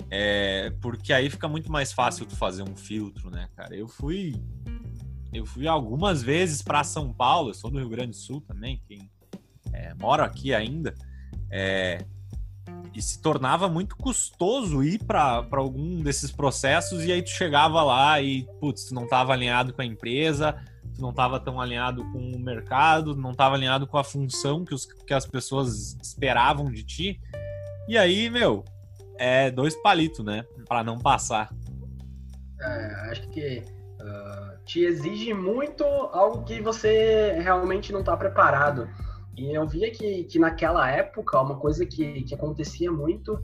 É, 0.09 0.69
porque 0.79 1.11
aí 1.11 1.29
fica 1.29 1.49
muito 1.49 1.69
mais 1.69 1.91
fácil 1.91 2.25
tu 2.25 2.37
fazer 2.37 2.63
um 2.63 2.77
filtro, 2.77 3.29
né, 3.29 3.49
cara? 3.53 3.75
Eu 3.75 3.89
fui 3.89 4.41
eu 5.33 5.45
fui 5.45 5.67
algumas 5.67 6.23
vezes 6.23 6.61
para 6.61 6.83
São 6.83 7.13
Paulo, 7.13 7.49
eu 7.49 7.53
sou 7.53 7.69
do 7.69 7.79
Rio 7.79 7.89
Grande 7.89 8.11
do 8.11 8.15
Sul 8.15 8.41
também, 8.41 8.81
quem 8.87 9.09
é, 9.73 9.93
mora 9.93 10.23
aqui 10.23 10.53
ainda, 10.53 10.95
é, 11.49 12.03
e 12.93 13.01
se 13.01 13.21
tornava 13.21 13.67
muito 13.67 13.95
custoso 13.95 14.83
ir 14.83 15.03
para 15.03 15.45
algum 15.51 16.01
desses 16.01 16.31
processos 16.31 17.05
e 17.05 17.11
aí 17.11 17.21
tu 17.21 17.29
chegava 17.29 17.83
lá 17.83 18.19
e, 18.21 18.47
putz, 18.59 18.85
tu 18.85 18.95
não 18.95 19.03
estava 19.03 19.33
alinhado 19.33 19.73
com 19.73 19.81
a 19.81 19.85
empresa, 19.85 20.53
tu 20.95 21.01
não 21.01 21.11
estava 21.11 21.39
tão 21.39 21.61
alinhado 21.61 22.03
com 22.11 22.17
o 22.17 22.39
mercado, 22.39 23.15
não 23.15 23.31
estava 23.31 23.55
alinhado 23.55 23.85
com 23.85 23.97
a 23.97 24.03
função 24.03 24.65
que, 24.65 24.73
os, 24.73 24.85
que 24.85 25.13
as 25.13 25.27
pessoas 25.27 25.95
esperavam 26.01 26.71
de 26.71 26.83
ti. 26.83 27.21
E 27.87 27.97
aí, 27.97 28.29
meu, 28.29 28.65
é 29.19 29.51
dois 29.51 29.75
palitos, 29.75 30.25
né? 30.25 30.43
Para 30.67 30.83
não 30.83 30.97
passar. 30.97 31.53
É, 32.59 33.11
acho 33.11 33.29
que 33.29 33.63
uh, 34.01 34.56
te 34.67 34.83
exige 34.83 35.33
muito 35.33 35.83
algo 35.85 36.43
que 36.43 36.61
você 36.61 37.31
realmente 37.39 37.93
não 37.93 38.01
está 38.01 38.15
preparado. 38.17 38.87
E 39.35 39.55
eu 39.55 39.65
via 39.65 39.89
que, 39.91 40.25
que 40.25 40.37
naquela 40.37 40.91
época, 40.91 41.41
uma 41.41 41.57
coisa 41.57 41.85
que, 41.85 42.23
que 42.23 42.35
acontecia 42.35 42.91
muito 42.91 43.39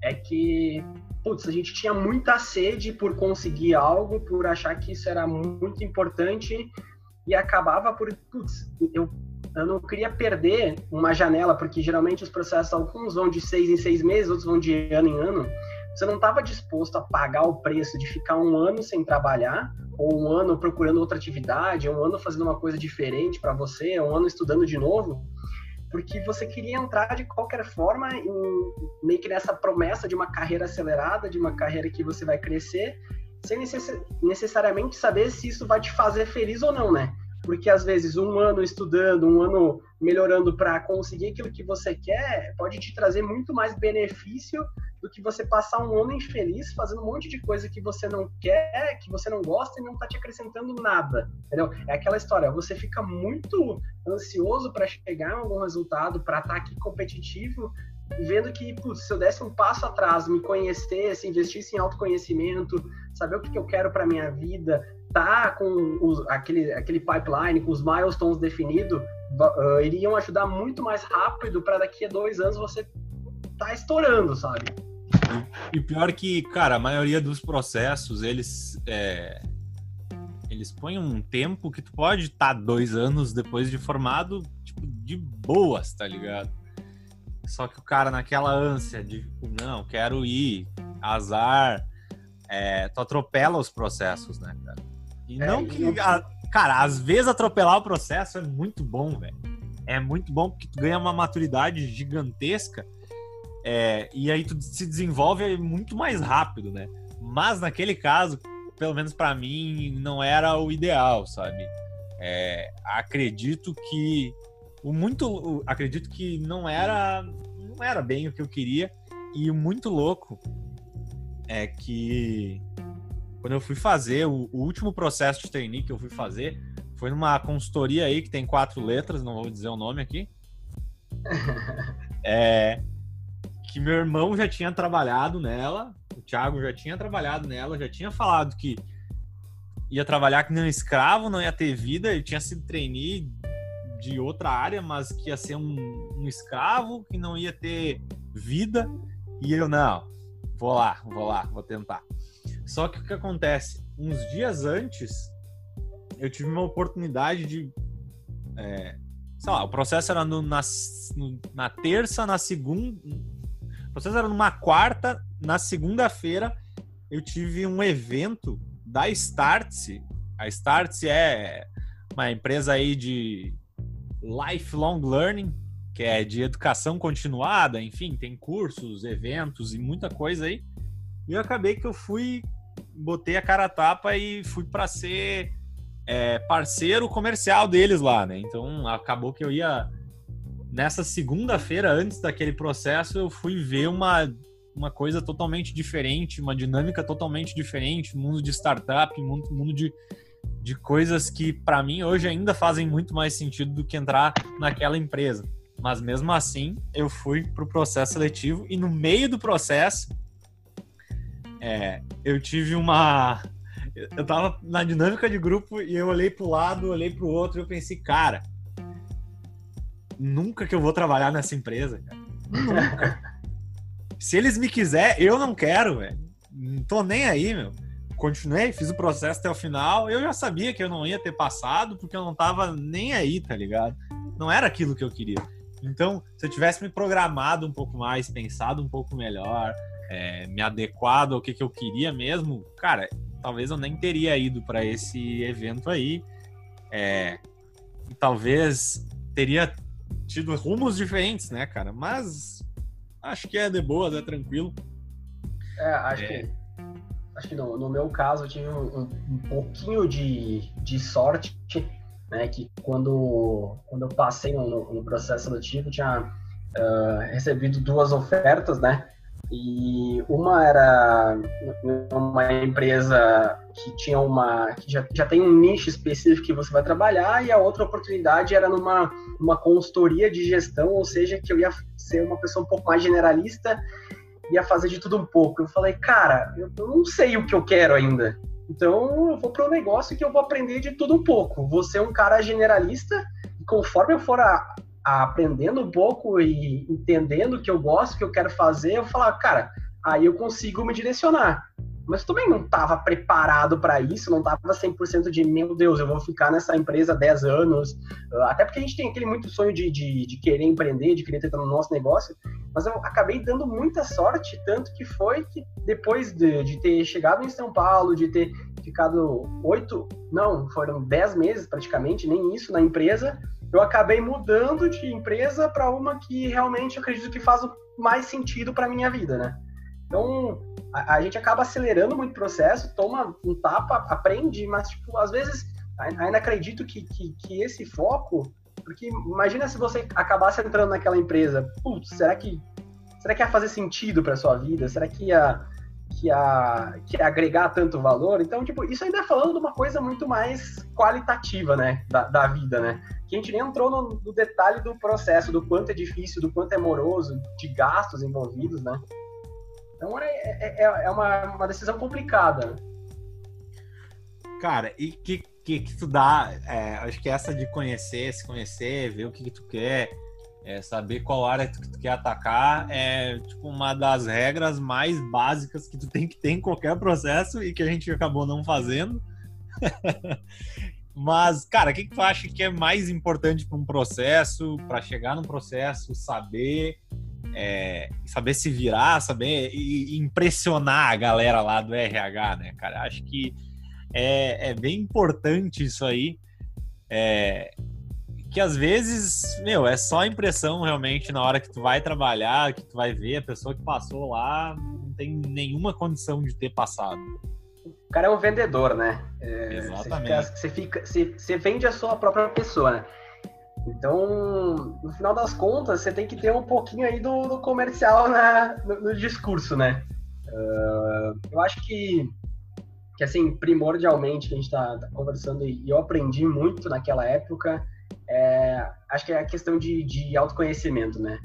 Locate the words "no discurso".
419.00-419.76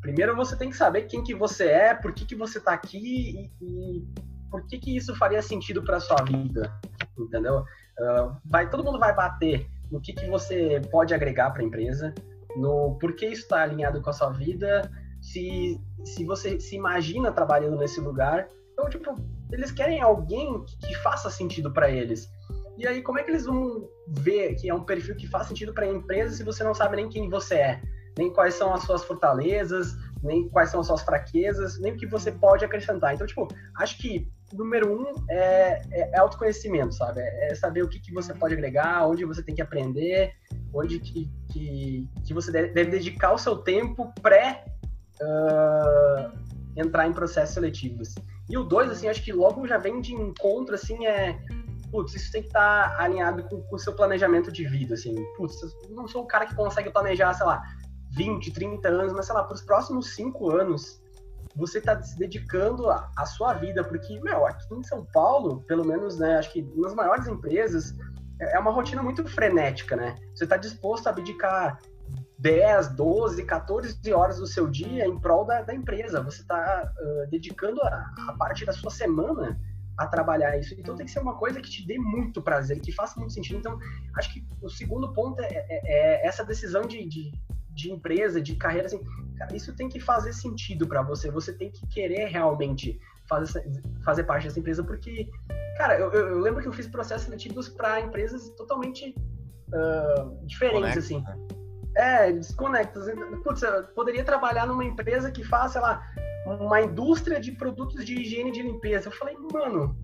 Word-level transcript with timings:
Primeiro 0.00 0.36
você 0.36 0.56
tem 0.56 0.68
que 0.68 0.76
saber 0.76 1.02
quem 1.02 1.22
que 1.22 1.34
você 1.34 1.66
é, 1.66 1.94
por 1.94 2.12
que, 2.12 2.26
que 2.26 2.34
você 2.34 2.58
está 2.58 2.74
aqui 2.74 3.50
e, 3.60 3.64
e, 3.64 4.04
por 4.50 4.66
que, 4.66 4.78
que 4.78 4.96
isso 4.96 5.14
faria 5.16 5.40
sentido 5.40 5.82
para 5.82 6.00
sua 6.00 6.22
vida, 6.22 6.72
entendeu? 7.18 7.60
Uh, 7.98 8.36
vai, 8.44 8.68
todo 8.68 8.84
mundo 8.84 8.98
vai 8.98 9.14
bater 9.14 9.66
no 9.90 10.00
que, 10.00 10.12
que 10.12 10.28
você 10.28 10.80
pode 10.90 11.14
agregar 11.14 11.50
para 11.50 11.62
a 11.62 11.64
empresa, 11.64 12.14
no 12.56 12.98
porquê 13.00 13.26
isso 13.26 13.42
está 13.42 13.62
alinhado 13.62 14.02
com 14.02 14.10
a 14.10 14.12
sua 14.12 14.30
vida, 14.30 14.90
se, 15.20 15.80
se 16.04 16.24
você 16.24 16.60
se 16.60 16.76
imagina 16.76 17.32
trabalhando 17.32 17.78
nesse 17.78 18.00
lugar. 18.00 18.48
Então, 18.72 18.88
tipo, 18.88 19.16
eles 19.50 19.72
querem 19.72 20.00
alguém 20.00 20.62
que, 20.64 20.76
que 20.78 20.94
faça 20.96 21.30
sentido 21.30 21.72
para 21.72 21.90
eles. 21.90 22.30
E 22.76 22.86
aí, 22.86 23.02
como 23.02 23.18
é 23.18 23.22
que 23.22 23.30
eles 23.30 23.44
vão 23.44 23.88
ver 24.08 24.54
que 24.56 24.68
é 24.68 24.74
um 24.74 24.84
perfil 24.84 25.16
que 25.16 25.28
faz 25.28 25.46
sentido 25.46 25.72
para 25.72 25.84
a 25.84 25.88
empresa 25.88 26.34
se 26.34 26.42
você 26.42 26.64
não 26.64 26.74
sabe 26.74 26.96
nem 26.96 27.08
quem 27.08 27.28
você 27.28 27.54
é? 27.54 27.82
Nem 28.18 28.32
quais 28.32 28.54
são 28.54 28.72
as 28.72 28.82
suas 28.82 29.04
fortalezas, 29.04 29.94
nem 30.22 30.48
quais 30.48 30.70
são 30.70 30.80
as 30.80 30.86
suas 30.86 31.02
fraquezas, 31.02 31.78
nem 31.80 31.92
o 31.92 31.96
que 31.96 32.06
você 32.06 32.32
pode 32.32 32.64
acrescentar. 32.64 33.14
Então, 33.14 33.26
tipo, 33.26 33.48
acho 33.78 33.98
que 33.98 34.28
número 34.52 34.92
um 34.92 35.26
é, 35.30 35.82
é, 35.90 36.10
é 36.12 36.18
autoconhecimento, 36.18 36.94
sabe? 36.94 37.20
É, 37.20 37.52
é 37.52 37.54
saber 37.54 37.82
o 37.82 37.88
que, 37.88 38.00
que 38.00 38.12
você 38.12 38.32
pode 38.32 38.54
agregar, 38.54 39.06
onde 39.06 39.24
você 39.24 39.42
tem 39.42 39.54
que 39.54 39.62
aprender, 39.62 40.32
onde 40.72 40.98
que, 41.00 41.30
que, 41.52 42.08
que 42.24 42.34
você 42.34 42.50
deve, 42.50 42.84
dedicar 42.90 43.32
o 43.32 43.38
seu 43.38 43.56
tempo 43.56 44.12
pré 44.22 44.64
uh, 45.20 46.38
entrar 46.76 47.06
em 47.06 47.12
processos 47.12 47.54
seletivos. 47.54 48.14
E 48.48 48.56
o 48.56 48.62
dois, 48.62 48.90
assim, 48.90 49.08
acho 49.08 49.22
que 49.22 49.32
logo 49.32 49.66
já 49.66 49.78
vem 49.78 50.00
de 50.00 50.14
encontro, 50.14 50.74
assim, 50.74 51.06
é 51.06 51.38
putz, 51.94 52.12
isso 52.12 52.32
tem 52.32 52.42
que 52.42 52.48
estar 52.48 52.96
tá 52.96 53.04
alinhado 53.04 53.44
com, 53.44 53.64
o 53.70 53.78
seu 53.78 53.92
planejamento 53.92 54.50
de 54.50 54.66
vida, 54.66 54.94
assim. 54.94 55.14
Putz, 55.36 55.62
eu 55.62 55.94
não 55.94 56.08
sou 56.08 56.24
um 56.24 56.26
cara 56.26 56.44
que 56.44 56.56
consegue 56.56 56.90
planejar, 56.90 57.32
sei 57.34 57.46
lá, 57.46 57.62
20, 58.16 58.52
30 58.52 58.88
anos, 58.88 59.12
mas 59.12 59.26
sei 59.26 59.34
lá, 59.36 59.44
para 59.44 59.54
os 59.54 59.62
próximos 59.62 60.12
5 60.16 60.50
anos, 60.50 61.00
você 61.54 61.78
está 61.78 62.02
se 62.02 62.18
dedicando 62.18 62.90
à 62.90 63.26
sua 63.26 63.54
vida, 63.54 63.84
porque, 63.84 64.18
meu, 64.20 64.44
aqui 64.44 64.74
em 64.74 64.82
São 64.82 65.06
Paulo, 65.12 65.62
pelo 65.68 65.86
menos, 65.86 66.18
né, 66.18 66.36
acho 66.36 66.52
que 66.52 66.62
nas 66.74 66.94
maiores 66.94 67.28
empresas, 67.28 67.94
é, 68.40 68.56
é 68.56 68.58
uma 68.58 68.72
rotina 68.72 69.00
muito 69.00 69.24
frenética, 69.28 69.94
né? 69.94 70.16
Você 70.34 70.42
está 70.42 70.56
disposto 70.56 71.06
a 71.06 71.10
abdicar 71.10 71.78
10, 72.38 72.88
12, 72.88 73.44
14 73.44 74.12
horas 74.12 74.38
do 74.38 74.48
seu 74.48 74.68
dia 74.68 75.06
em 75.06 75.16
prol 75.20 75.44
da, 75.44 75.62
da 75.62 75.72
empresa. 75.72 76.20
Você 76.22 76.42
está 76.42 76.92
uh, 77.00 77.30
dedicando 77.30 77.80
a, 77.82 78.12
a, 78.28 78.32
parte 78.36 78.66
da 78.66 78.72
sua 78.72 78.90
semana 78.90 79.56
a 79.96 80.06
trabalhar 80.06 80.58
isso. 80.58 80.74
Então 80.78 80.96
tem 80.96 81.06
que 81.06 81.12
ser 81.12 81.20
uma 81.20 81.36
coisa 81.36 81.60
que 81.60 81.70
te 81.70 81.86
dê 81.86 81.98
muito 81.98 82.42
prazer, 82.42 82.80
que 82.80 82.92
faça 82.92 83.18
muito 83.18 83.32
sentido. 83.32 83.58
Então, 83.58 83.78
acho 84.16 84.32
que 84.32 84.46
o 84.60 84.68
segundo 84.68 85.12
ponto 85.12 85.40
é, 85.40 85.48
é, 85.50 86.22
é 86.22 86.26
essa 86.26 86.44
decisão 86.44 86.82
de, 86.82 87.06
de, 87.06 87.32
de 87.70 87.90
empresa, 87.90 88.40
de 88.40 88.56
carreira, 88.56 88.86
assim, 88.86 89.00
cara, 89.36 89.54
isso 89.54 89.74
tem 89.74 89.88
que 89.88 90.00
fazer 90.00 90.32
sentido 90.32 90.86
para 90.86 91.02
você. 91.02 91.30
Você 91.30 91.52
tem 91.52 91.70
que 91.70 91.86
querer 91.88 92.26
realmente 92.26 92.98
fazer, 93.28 93.64
fazer 94.04 94.24
parte 94.24 94.46
dessa 94.46 94.58
empresa, 94.58 94.82
porque, 94.82 95.28
cara, 95.76 95.98
eu, 95.98 96.10
eu 96.12 96.38
lembro 96.40 96.60
que 96.60 96.68
eu 96.68 96.72
fiz 96.72 96.86
processos 96.86 97.24
seletivos 97.24 97.68
para 97.68 98.00
empresas 98.00 98.50
totalmente 98.50 99.14
uh, 99.68 100.46
diferentes, 100.46 100.98
assim. 100.98 101.22
Né? 101.22 101.36
É, 101.96 102.32
desconectas. 102.32 103.06
Putz, 103.44 103.62
eu 103.62 103.84
poderia 103.94 104.24
trabalhar 104.24 104.66
numa 104.66 104.84
empresa 104.84 105.30
que 105.30 105.44
faz, 105.44 105.72
sei 105.72 105.80
lá, 105.80 106.02
uma 106.46 106.80
indústria 106.80 107.40
de 107.40 107.52
produtos 107.52 108.04
de 108.04 108.14
higiene 108.14 108.50
e 108.50 108.52
de 108.52 108.62
limpeza. 108.62 109.08
Eu 109.08 109.12
falei, 109.12 109.36
mano, 109.52 109.96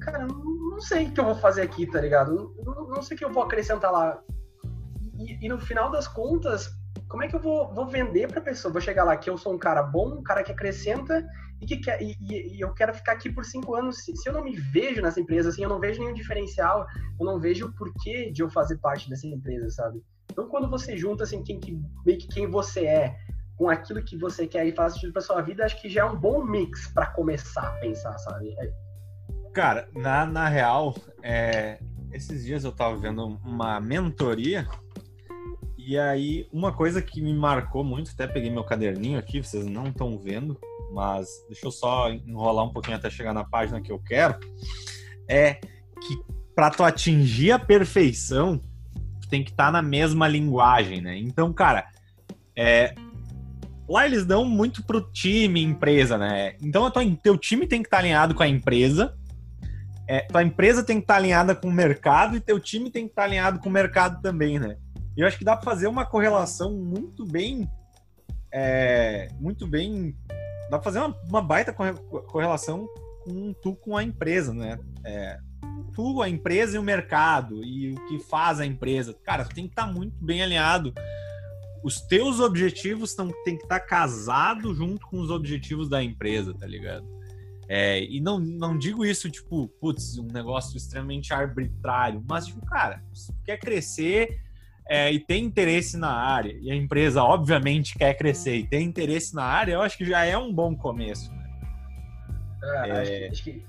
cara, 0.00 0.26
não, 0.26 0.80
sei 0.80 1.06
o 1.06 1.12
que 1.12 1.20
eu 1.20 1.24
vou 1.24 1.34
fazer 1.34 1.62
aqui, 1.62 1.86
tá 1.86 2.00
ligado? 2.00 2.54
Não, 2.64 2.88
não 2.88 3.02
sei 3.02 3.14
o 3.14 3.18
que 3.18 3.24
eu 3.24 3.32
vou 3.32 3.42
acrescentar 3.42 3.92
lá. 3.92 4.22
E, 5.18 5.44
e, 5.44 5.48
no 5.48 5.58
final 5.58 5.90
das 5.90 6.08
contas, 6.08 6.70
como 7.08 7.22
é 7.22 7.28
que 7.28 7.36
eu 7.36 7.40
vou, 7.40 7.72
vou 7.74 7.86
vender 7.86 8.28
para 8.28 8.40
a 8.40 8.44
pessoa? 8.44 8.72
Vou 8.72 8.80
chegar 8.80 9.04
lá 9.04 9.16
que 9.16 9.28
eu 9.28 9.36
sou 9.36 9.52
um 9.52 9.58
cara 9.58 9.82
bom, 9.82 10.14
um 10.18 10.22
cara 10.22 10.42
que 10.42 10.52
acrescenta 10.52 11.26
e 11.60 11.66
que 11.66 11.76
quer, 11.76 12.00
e, 12.00 12.16
e, 12.20 12.60
eu 12.60 12.72
quero 12.72 12.94
ficar 12.94 13.12
aqui 13.12 13.30
por 13.30 13.44
cinco 13.44 13.74
anos. 13.74 13.98
Se, 13.98 14.16
se, 14.16 14.28
eu 14.28 14.32
não 14.32 14.42
me 14.42 14.56
vejo 14.56 15.02
nessa 15.02 15.20
empresa, 15.20 15.50
assim, 15.50 15.62
eu 15.62 15.68
não 15.68 15.78
vejo 15.78 16.00
nenhum 16.00 16.14
diferencial, 16.14 16.86
eu 17.18 17.26
não 17.26 17.38
vejo 17.38 17.66
o 17.66 17.72
porquê 17.74 18.30
de 18.30 18.42
eu 18.42 18.48
fazer 18.48 18.78
parte 18.78 19.10
dessa 19.10 19.26
empresa, 19.26 19.68
sabe? 19.70 20.02
Então, 20.30 20.48
quando 20.48 20.70
você 20.70 20.96
junta 20.96 21.24
assim 21.24 21.42
quem 21.42 21.58
que 21.58 21.78
meio 22.06 22.18
que 22.18 22.28
quem 22.28 22.48
você 22.48 22.86
é 22.86 23.16
com 23.60 23.68
aquilo 23.68 24.02
que 24.02 24.16
você 24.16 24.46
quer 24.46 24.66
e 24.66 24.72
faz 24.72 24.94
sentido 24.94 25.12
para 25.12 25.20
sua 25.20 25.42
vida, 25.42 25.66
acho 25.66 25.78
que 25.82 25.90
já 25.90 26.00
é 26.00 26.04
um 26.06 26.16
bom 26.16 26.42
mix 26.42 26.88
para 26.94 27.04
começar 27.04 27.60
a 27.60 27.72
pensar, 27.72 28.16
sabe? 28.16 28.54
É. 28.58 28.72
Cara, 29.52 29.86
na, 29.94 30.24
na 30.24 30.48
real, 30.48 30.96
é, 31.22 31.78
esses 32.10 32.42
dias 32.42 32.64
eu 32.64 32.72
tava 32.72 32.96
vendo 32.96 33.22
uma 33.44 33.78
mentoria 33.78 34.66
e 35.76 35.98
aí, 35.98 36.48
uma 36.50 36.72
coisa 36.72 37.02
que 37.02 37.20
me 37.20 37.34
marcou 37.34 37.84
muito, 37.84 38.12
até 38.12 38.26
peguei 38.26 38.50
meu 38.50 38.64
caderninho 38.64 39.18
aqui, 39.18 39.42
vocês 39.42 39.66
não 39.66 39.88
estão 39.88 40.18
vendo, 40.18 40.58
mas 40.94 41.28
deixa 41.46 41.66
eu 41.66 41.70
só 41.70 42.10
enrolar 42.10 42.64
um 42.64 42.72
pouquinho 42.72 42.96
até 42.96 43.10
chegar 43.10 43.34
na 43.34 43.44
página 43.44 43.82
que 43.82 43.92
eu 43.92 43.98
quero, 43.98 44.40
é 45.28 45.54
que 46.00 46.18
para 46.54 46.70
tu 46.70 46.82
atingir 46.82 47.50
a 47.50 47.58
perfeição, 47.58 48.56
tu 49.20 49.28
tem 49.28 49.44
que 49.44 49.50
estar 49.50 49.66
tá 49.66 49.70
na 49.70 49.82
mesma 49.82 50.26
linguagem, 50.26 51.02
né? 51.02 51.18
Então, 51.18 51.52
cara, 51.52 51.86
É, 52.56 52.94
lá 53.90 54.06
eles 54.06 54.24
dão 54.24 54.44
muito 54.44 54.84
pro 54.84 55.00
time, 55.12 55.60
empresa, 55.60 56.16
né? 56.16 56.54
Então 56.62 56.88
tua, 56.90 57.02
teu 57.16 57.36
time 57.36 57.66
tem 57.66 57.82
que 57.82 57.88
estar 57.88 57.96
tá 57.96 58.02
alinhado 58.02 58.34
com 58.36 58.42
a 58.42 58.48
empresa, 58.48 59.16
é, 60.08 60.20
tua 60.20 60.44
empresa 60.44 60.84
tem 60.84 60.98
que 60.98 61.02
estar 61.02 61.14
tá 61.14 61.18
alinhada 61.18 61.54
com 61.56 61.68
o 61.68 61.72
mercado 61.72 62.36
e 62.36 62.40
teu 62.40 62.60
time 62.60 62.88
tem 62.88 63.04
que 63.04 63.10
estar 63.10 63.22
tá 63.22 63.28
alinhado 63.28 63.58
com 63.58 63.68
o 63.68 63.72
mercado 63.72 64.22
também, 64.22 64.60
né? 64.60 64.76
E 65.16 65.20
eu 65.20 65.26
acho 65.26 65.36
que 65.36 65.44
dá 65.44 65.56
para 65.56 65.64
fazer 65.64 65.88
uma 65.88 66.06
correlação 66.06 66.72
muito 66.72 67.26
bem, 67.26 67.68
é, 68.52 69.28
muito 69.40 69.66
bem, 69.66 70.16
dá 70.70 70.78
para 70.78 70.82
fazer 70.82 71.00
uma, 71.00 71.16
uma, 71.28 71.42
baita 71.42 71.72
correlação 71.72 72.88
com 73.24 73.52
tu 73.60 73.74
com 73.74 73.96
a 73.96 74.04
empresa, 74.04 74.54
né? 74.54 74.78
É, 75.04 75.36
tu, 75.92 76.22
a 76.22 76.28
empresa 76.28 76.76
e 76.76 76.78
o 76.78 76.82
mercado 76.82 77.64
e 77.64 77.92
o 77.92 78.06
que 78.06 78.20
faz 78.20 78.60
a 78.60 78.66
empresa. 78.66 79.16
Cara, 79.24 79.44
tu 79.44 79.52
tem 79.52 79.64
que 79.64 79.72
estar 79.72 79.86
tá 79.86 79.92
muito 79.92 80.14
bem 80.24 80.42
alinhado 80.42 80.94
os 81.82 82.00
teus 82.00 82.40
objetivos 82.40 83.14
tão, 83.14 83.30
tem 83.44 83.56
que 83.56 83.62
estar 83.62 83.80
tá 83.80 83.86
casado 83.86 84.74
junto 84.74 85.06
com 85.06 85.20
os 85.20 85.30
objetivos 85.30 85.88
da 85.88 86.02
empresa, 86.02 86.54
tá 86.54 86.66
ligado? 86.66 87.06
É, 87.68 88.02
e 88.02 88.20
não, 88.20 88.38
não 88.38 88.76
digo 88.76 89.04
isso, 89.04 89.30
tipo, 89.30 89.68
putz, 89.80 90.18
um 90.18 90.26
negócio 90.26 90.76
extremamente 90.76 91.32
arbitrário, 91.32 92.22
mas, 92.28 92.46
tipo, 92.46 92.64
cara, 92.66 93.02
se 93.14 93.32
quer 93.44 93.58
crescer 93.58 94.40
é, 94.88 95.12
e 95.12 95.20
tem 95.20 95.44
interesse 95.44 95.96
na 95.96 96.10
área, 96.10 96.52
e 96.60 96.70
a 96.70 96.74
empresa, 96.74 97.22
obviamente, 97.22 97.96
quer 97.96 98.14
crescer 98.14 98.56
e 98.56 98.66
tem 98.66 98.88
interesse 98.88 99.34
na 99.36 99.44
área, 99.44 99.74
eu 99.74 99.82
acho 99.82 99.96
que 99.96 100.04
já 100.04 100.24
é 100.24 100.36
um 100.36 100.52
bom 100.52 100.74
começo. 100.74 101.32
Né? 101.32 101.40
É, 102.62 102.90
acho, 102.90 103.10
que, 103.10 103.26
acho 103.28 103.42
que 103.44 103.64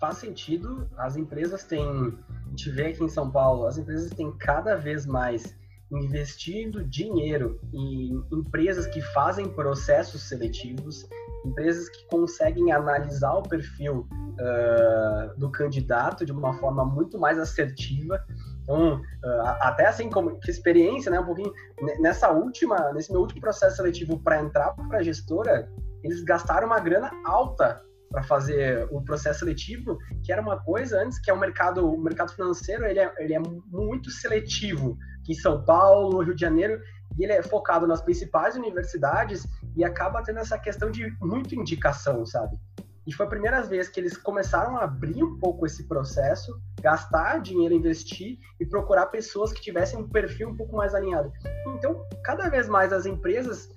faz 0.00 0.16
sentido. 0.16 0.88
As 0.96 1.16
empresas 1.16 1.62
têm, 1.62 1.84
a 1.84 2.48
gente 2.48 2.70
vê 2.70 2.86
aqui 2.86 3.04
em 3.04 3.08
São 3.08 3.30
Paulo, 3.30 3.66
as 3.66 3.76
empresas 3.76 4.10
têm 4.10 4.32
cada 4.32 4.76
vez 4.76 5.04
mais 5.04 5.54
investindo 5.98 6.84
dinheiro 6.84 7.60
em 7.72 8.22
empresas 8.32 8.86
que 8.86 9.00
fazem 9.00 9.48
processos 9.48 10.28
seletivos, 10.28 11.06
empresas 11.44 11.88
que 11.88 12.06
conseguem 12.06 12.72
analisar 12.72 13.34
o 13.34 13.42
perfil 13.42 14.06
uh, 14.10 15.38
do 15.38 15.50
candidato 15.50 16.24
de 16.24 16.32
uma 16.32 16.54
forma 16.54 16.84
muito 16.84 17.18
mais 17.18 17.38
assertiva. 17.38 18.24
Então, 18.62 18.96
uh, 18.96 19.40
até 19.60 19.86
assim 19.86 20.08
como 20.08 20.38
que 20.38 20.50
experiência, 20.50 21.10
né, 21.10 21.20
um 21.20 21.26
pouquinho 21.26 21.52
nessa 22.00 22.30
última, 22.30 22.92
nesse 22.92 23.10
meu 23.10 23.20
último 23.20 23.40
processo 23.40 23.76
seletivo 23.76 24.18
para 24.20 24.40
entrar 24.40 24.72
para 24.88 25.02
gestora, 25.02 25.68
eles 26.02 26.22
gastaram 26.22 26.66
uma 26.66 26.80
grana 26.80 27.10
alta 27.24 27.82
para 28.12 28.22
fazer 28.22 28.86
o 28.90 29.00
processo 29.00 29.40
seletivo, 29.40 29.98
que 30.22 30.30
era 30.30 30.42
uma 30.42 30.62
coisa 30.62 31.02
antes 31.02 31.18
que 31.18 31.30
é 31.30 31.34
o 31.34 31.40
mercado, 31.40 31.90
o 31.90 32.00
mercado 32.00 32.32
financeiro, 32.32 32.84
ele 32.84 33.00
é, 33.00 33.12
ele 33.18 33.34
é 33.34 33.40
muito 33.40 34.10
seletivo 34.10 34.98
aqui 35.20 35.32
em 35.32 35.36
São 35.36 35.64
Paulo, 35.64 36.22
Rio 36.22 36.34
de 36.34 36.40
Janeiro, 36.40 36.80
e 37.18 37.24
ele 37.24 37.32
é 37.32 37.42
focado 37.42 37.86
nas 37.86 38.02
principais 38.02 38.54
universidades 38.54 39.46
e 39.76 39.82
acaba 39.82 40.22
tendo 40.22 40.38
essa 40.38 40.58
questão 40.58 40.90
de 40.90 41.10
muita 41.20 41.54
indicação, 41.54 42.24
sabe? 42.26 42.56
E 43.06 43.12
foi 43.12 43.26
a 43.26 43.28
primeira 43.28 43.62
vez 43.62 43.88
que 43.88 43.98
eles 43.98 44.16
começaram 44.16 44.76
a 44.76 44.84
abrir 44.84 45.24
um 45.24 45.38
pouco 45.38 45.66
esse 45.66 45.88
processo, 45.88 46.60
gastar 46.80 47.40
dinheiro, 47.40 47.74
investir 47.74 48.38
e 48.60 48.66
procurar 48.66 49.06
pessoas 49.06 49.52
que 49.52 49.60
tivessem 49.60 49.98
um 49.98 50.08
perfil 50.08 50.50
um 50.50 50.56
pouco 50.56 50.76
mais 50.76 50.94
alinhado. 50.94 51.32
Então, 51.76 52.06
cada 52.22 52.48
vez 52.48 52.68
mais 52.68 52.92
as 52.92 53.04
empresas 53.04 53.68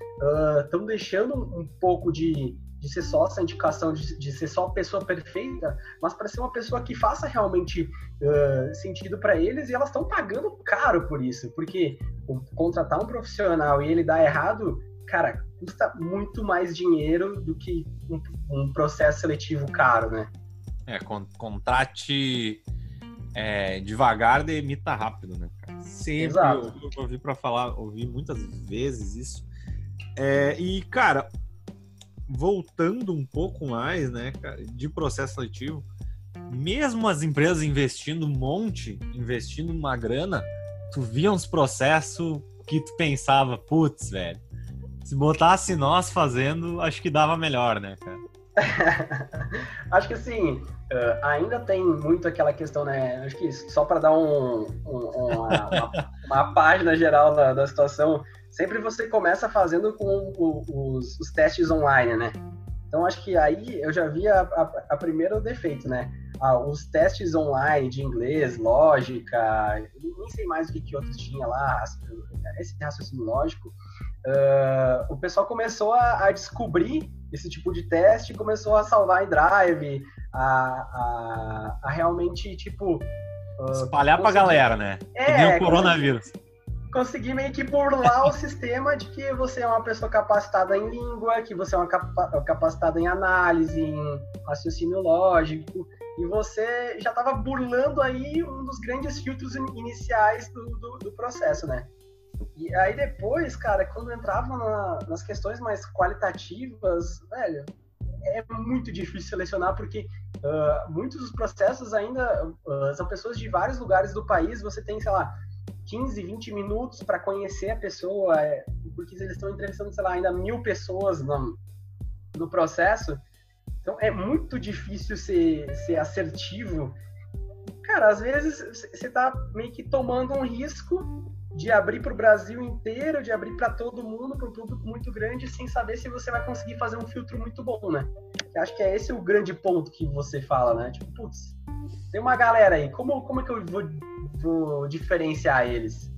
estão 0.64 0.82
uh, 0.82 0.86
deixando 0.86 1.36
um 1.58 1.68
pouco 1.80 2.12
de 2.12 2.56
de 2.86 2.92
ser 2.94 3.02
só 3.02 3.26
essa 3.26 3.42
indicação 3.42 3.92
de, 3.92 4.18
de 4.20 4.32
ser 4.32 4.48
só 4.48 4.68
a 4.68 4.70
pessoa 4.70 5.04
perfeita, 5.04 5.76
mas 6.00 6.14
para 6.14 6.28
ser 6.28 6.40
uma 6.40 6.52
pessoa 6.52 6.84
que 6.84 6.94
faça 6.94 7.28
realmente 7.28 7.82
uh, 7.82 8.76
sentido 8.76 9.18
para 9.18 9.36
eles 9.36 9.70
e 9.70 9.74
elas 9.74 9.90
estão 9.90 10.08
pagando 10.08 10.52
caro 10.64 11.08
por 11.08 11.24
isso, 11.24 11.52
porque 11.56 11.98
contratar 12.54 13.02
um 13.02 13.08
profissional 13.08 13.82
e 13.82 13.92
ele 13.92 14.04
dar 14.04 14.24
errado, 14.24 14.80
cara, 15.08 15.44
custa 15.60 15.92
muito 15.96 16.44
mais 16.44 16.76
dinheiro 16.76 17.42
do 17.42 17.56
que 17.56 17.88
um, 18.08 18.22
um 18.52 18.72
processo 18.72 19.22
seletivo 19.22 19.66
caro, 19.72 20.12
né? 20.12 20.32
É, 20.86 21.00
con 21.00 21.26
contrate 21.40 22.62
é, 23.34 23.80
devagar, 23.80 24.44
demita 24.44 24.94
rápido, 24.94 25.40
né, 25.40 25.50
cara? 25.60 25.82
Sempre 25.82 26.26
Exato. 26.26 26.74
eu, 26.84 26.90
eu 26.96 27.02
ouvi 27.02 27.18
para 27.18 27.34
falar, 27.34 27.74
ouvi 27.80 28.06
muitas 28.06 28.38
vezes 28.68 29.16
isso. 29.16 29.46
É, 30.16 30.56
e, 30.60 30.84
cara, 30.84 31.28
voltando 32.28 33.14
um 33.14 33.26
pouco 33.26 33.68
mais, 33.68 34.12
né, 34.12 34.34
de 34.74 34.90
processo 34.90 35.36
seletivo, 35.36 35.84
mesmo 36.52 37.08
as 37.08 37.24
empresas 37.24 37.64
investindo 37.64 38.26
um 38.26 38.30
monte, 38.30 39.00
investindo 39.14 39.72
uma 39.72 39.96
grana, 39.96 40.44
tu 40.92 41.02
via 41.02 41.32
uns 41.32 41.46
processos 41.46 42.42
que 42.68 42.82
tu 42.82 42.96
pensava, 42.96 43.58
putz, 43.58 44.10
velho, 44.10 44.40
se 45.04 45.16
botasse 45.16 45.76
nós 45.76 46.10
fazendo, 46.10 46.82
acho 46.82 47.02
que 47.02 47.10
dava 47.10 47.38
melhor, 47.38 47.80
né, 47.80 47.96
cara? 48.04 48.18
acho 49.92 50.08
que 50.08 50.14
assim, 50.14 50.54
uh, 50.54 51.26
ainda 51.26 51.60
tem 51.60 51.84
muito 51.84 52.28
aquela 52.28 52.54
questão, 52.54 52.86
né? 52.86 53.24
Acho 53.26 53.38
que 53.38 53.52
só 53.52 53.86
para 53.86 54.00
dar 54.00 54.14
um, 54.14 54.66
um, 54.86 54.98
uma, 54.98 55.70
uma, 55.70 55.92
uma, 56.26 56.54
página 56.54 56.96
geral 56.96 57.36
da, 57.36 57.54
da 57.54 57.68
situação, 57.68 58.24
sempre 58.56 58.80
você 58.80 59.08
começa 59.08 59.50
fazendo 59.50 59.94
com 59.94 60.32
o, 60.38 60.96
os, 60.98 61.20
os, 61.20 61.32
testes 61.32 61.70
online, 61.70 62.16
né? 62.16 62.32
Então 62.88 63.06
acho 63.06 63.22
que 63.24 63.36
aí 63.36 63.82
eu 63.82 63.92
já 63.92 64.08
vi 64.08 64.28
a, 64.28 64.42
a, 64.42 64.86
a 64.92 64.98
primeiro 64.98 65.42
defeito, 65.42 65.90
né? 65.90 66.10
Ah, 66.42 66.58
os 66.58 66.86
testes 66.88 67.36
online 67.36 67.90
de 67.90 68.02
inglês, 68.02 68.58
lógica, 68.58 69.82
nem 70.02 70.30
sei 70.30 70.46
mais 70.46 70.70
o 70.70 70.74
que, 70.74 70.82
que 70.82 70.96
outros 70.96 71.18
tinha 71.18 71.46
lá, 71.46 71.84
esse 72.58 72.76
raciocínio 72.82 73.26
lógico. 73.26 73.70
Uh, 74.26 75.14
o 75.14 75.18
pessoal 75.18 75.46
começou 75.46 75.94
a, 75.94 76.26
a, 76.26 76.32
descobrir 76.32 77.12
esse 77.32 77.50
tipo 77.50 77.72
de 77.72 77.84
teste, 77.84 78.34
começou 78.34 78.76
a 78.76 78.84
salvar 78.84 79.24
em 79.24 79.30
drive, 79.30 80.04
a, 80.34 80.44
a, 80.44 81.80
a 81.84 81.92
realmente, 81.92 82.56
tipo. 82.56 82.96
Uh, 83.60 83.72
Espalhar 83.72 84.18
conseguir... 84.18 84.22
pra 84.22 84.32
galera, 84.32 84.78
né? 84.78 85.00
É, 85.16 85.56
o 85.56 85.60
coronavírus 85.60 86.32
conseguir 86.96 87.34
meio 87.34 87.52
que 87.52 87.62
burlar 87.62 88.26
o 88.26 88.32
sistema 88.32 88.96
de 88.96 89.08
que 89.10 89.34
você 89.34 89.60
é 89.60 89.68
uma 89.68 89.84
pessoa 89.84 90.10
capacitada 90.10 90.78
em 90.78 90.90
língua, 90.90 91.42
que 91.42 91.54
você 91.54 91.76
é 91.76 91.78
uma 91.78 91.88
capa 91.88 92.42
capacitada 92.44 92.98
em 92.98 93.06
análise, 93.06 93.82
em 93.82 93.98
raciocínio 94.48 95.02
lógico, 95.02 95.86
e 96.18 96.26
você 96.26 96.98
já 97.02 97.10
estava 97.10 97.34
burlando 97.34 98.02
aí 98.02 98.42
um 98.42 98.64
dos 98.64 98.80
grandes 98.80 99.20
filtros 99.20 99.56
iniciais 99.56 100.48
do, 100.54 100.64
do, 100.80 100.98
do, 101.00 101.12
processo, 101.12 101.68
né? 101.68 101.86
E 102.56 102.74
aí 102.76 102.96
depois, 102.96 103.58
cara, 103.58 103.86
quando 103.88 104.14
entrava 104.14 104.56
na, 104.58 105.00
nas 105.06 105.22
questões 105.22 105.60
mais 105.60 105.86
qualitativas, 105.92 107.20
velho, 107.30 107.66
é 108.28 108.44
muito 108.54 108.90
difícil 108.90 109.30
selecionar 109.30 109.76
porque 109.76 110.08
uh, 110.38 110.92
muitos 110.92 111.20
dos 111.20 111.32
processos 111.34 111.94
ainda 111.94 112.48
uh, 112.48 112.96
são 112.96 113.06
pessoas 113.06 113.38
de 113.38 113.50
vários 113.50 113.80
lugares 113.80 114.14
do 114.14 114.26
país. 114.26 114.62
Você 114.62 114.82
tem, 114.82 115.00
sei 115.02 115.12
lá, 115.12 115.34
15, 115.86 116.24
20 116.24 116.54
minutos 116.54 117.04
para 117.04 117.20
conhecer 117.20 117.70
a 117.70 117.76
pessoa, 117.76 118.40
é, 118.42 118.66
porque 118.96 119.16
eles 119.16 119.32
estão 119.32 119.52
entrevistando, 119.52 119.94
sei 119.94 120.04
lá, 120.04 120.14
ainda 120.14 120.32
mil 120.32 120.62
pessoas 120.62 121.22
no, 121.22 121.58
no 122.38 122.50
processo. 122.50 123.20
Então 123.82 123.98
é 124.00 124.10
muito 124.10 124.60
difícil 124.60 125.16
ser, 125.16 125.74
ser 125.86 125.98
assertivo. 125.98 126.94
Cara, 127.84 128.10
às 128.10 128.20
vezes 128.20 128.60
você 128.92 129.08
está 129.08 129.32
meio 129.54 129.72
que 129.72 129.84
tomando 129.84 130.34
um 130.34 130.46
risco 130.46 131.34
de 131.56 131.72
abrir 131.72 132.02
para 132.02 132.14
o 132.14 132.16
Brasil 132.16 132.62
inteiro, 132.62 133.24
de 133.24 133.32
abrir 133.32 133.56
para 133.56 133.70
todo 133.70 134.04
mundo, 134.04 134.36
para 134.36 134.50
um 134.50 134.52
público 134.52 134.86
muito 134.86 135.12
grande, 135.12 135.48
sem 135.48 135.68
saber 135.68 135.98
se 135.98 136.10
você 136.10 136.30
vai 136.30 136.46
conseguir 136.46 136.78
fazer 136.78 136.98
um 136.98 137.08
filtro 137.08 137.40
muito 137.40 137.64
bom, 137.64 137.92
né? 137.92 138.06
Eu 138.54 138.62
acho 138.62 138.76
que 138.76 138.84
é 138.84 138.94
esse 138.94 139.14
o 139.14 139.22
grande 139.22 139.54
ponto 139.54 139.90
que 139.92 140.06
você 140.08 140.42
fala, 140.42 140.74
né? 140.74 140.92
Tipo, 140.92 141.06
putz, 141.14 141.56
tem 142.12 142.20
uma 142.20 142.36
galera 142.36 142.76
aí, 142.76 142.90
como, 142.92 143.22
como 143.22 143.40
é 143.40 143.44
que 143.44 143.52
eu 143.52 143.66
vou, 143.66 143.84
vou 144.46 144.88
diferenciar 144.88 145.68
eles? 145.68 146.12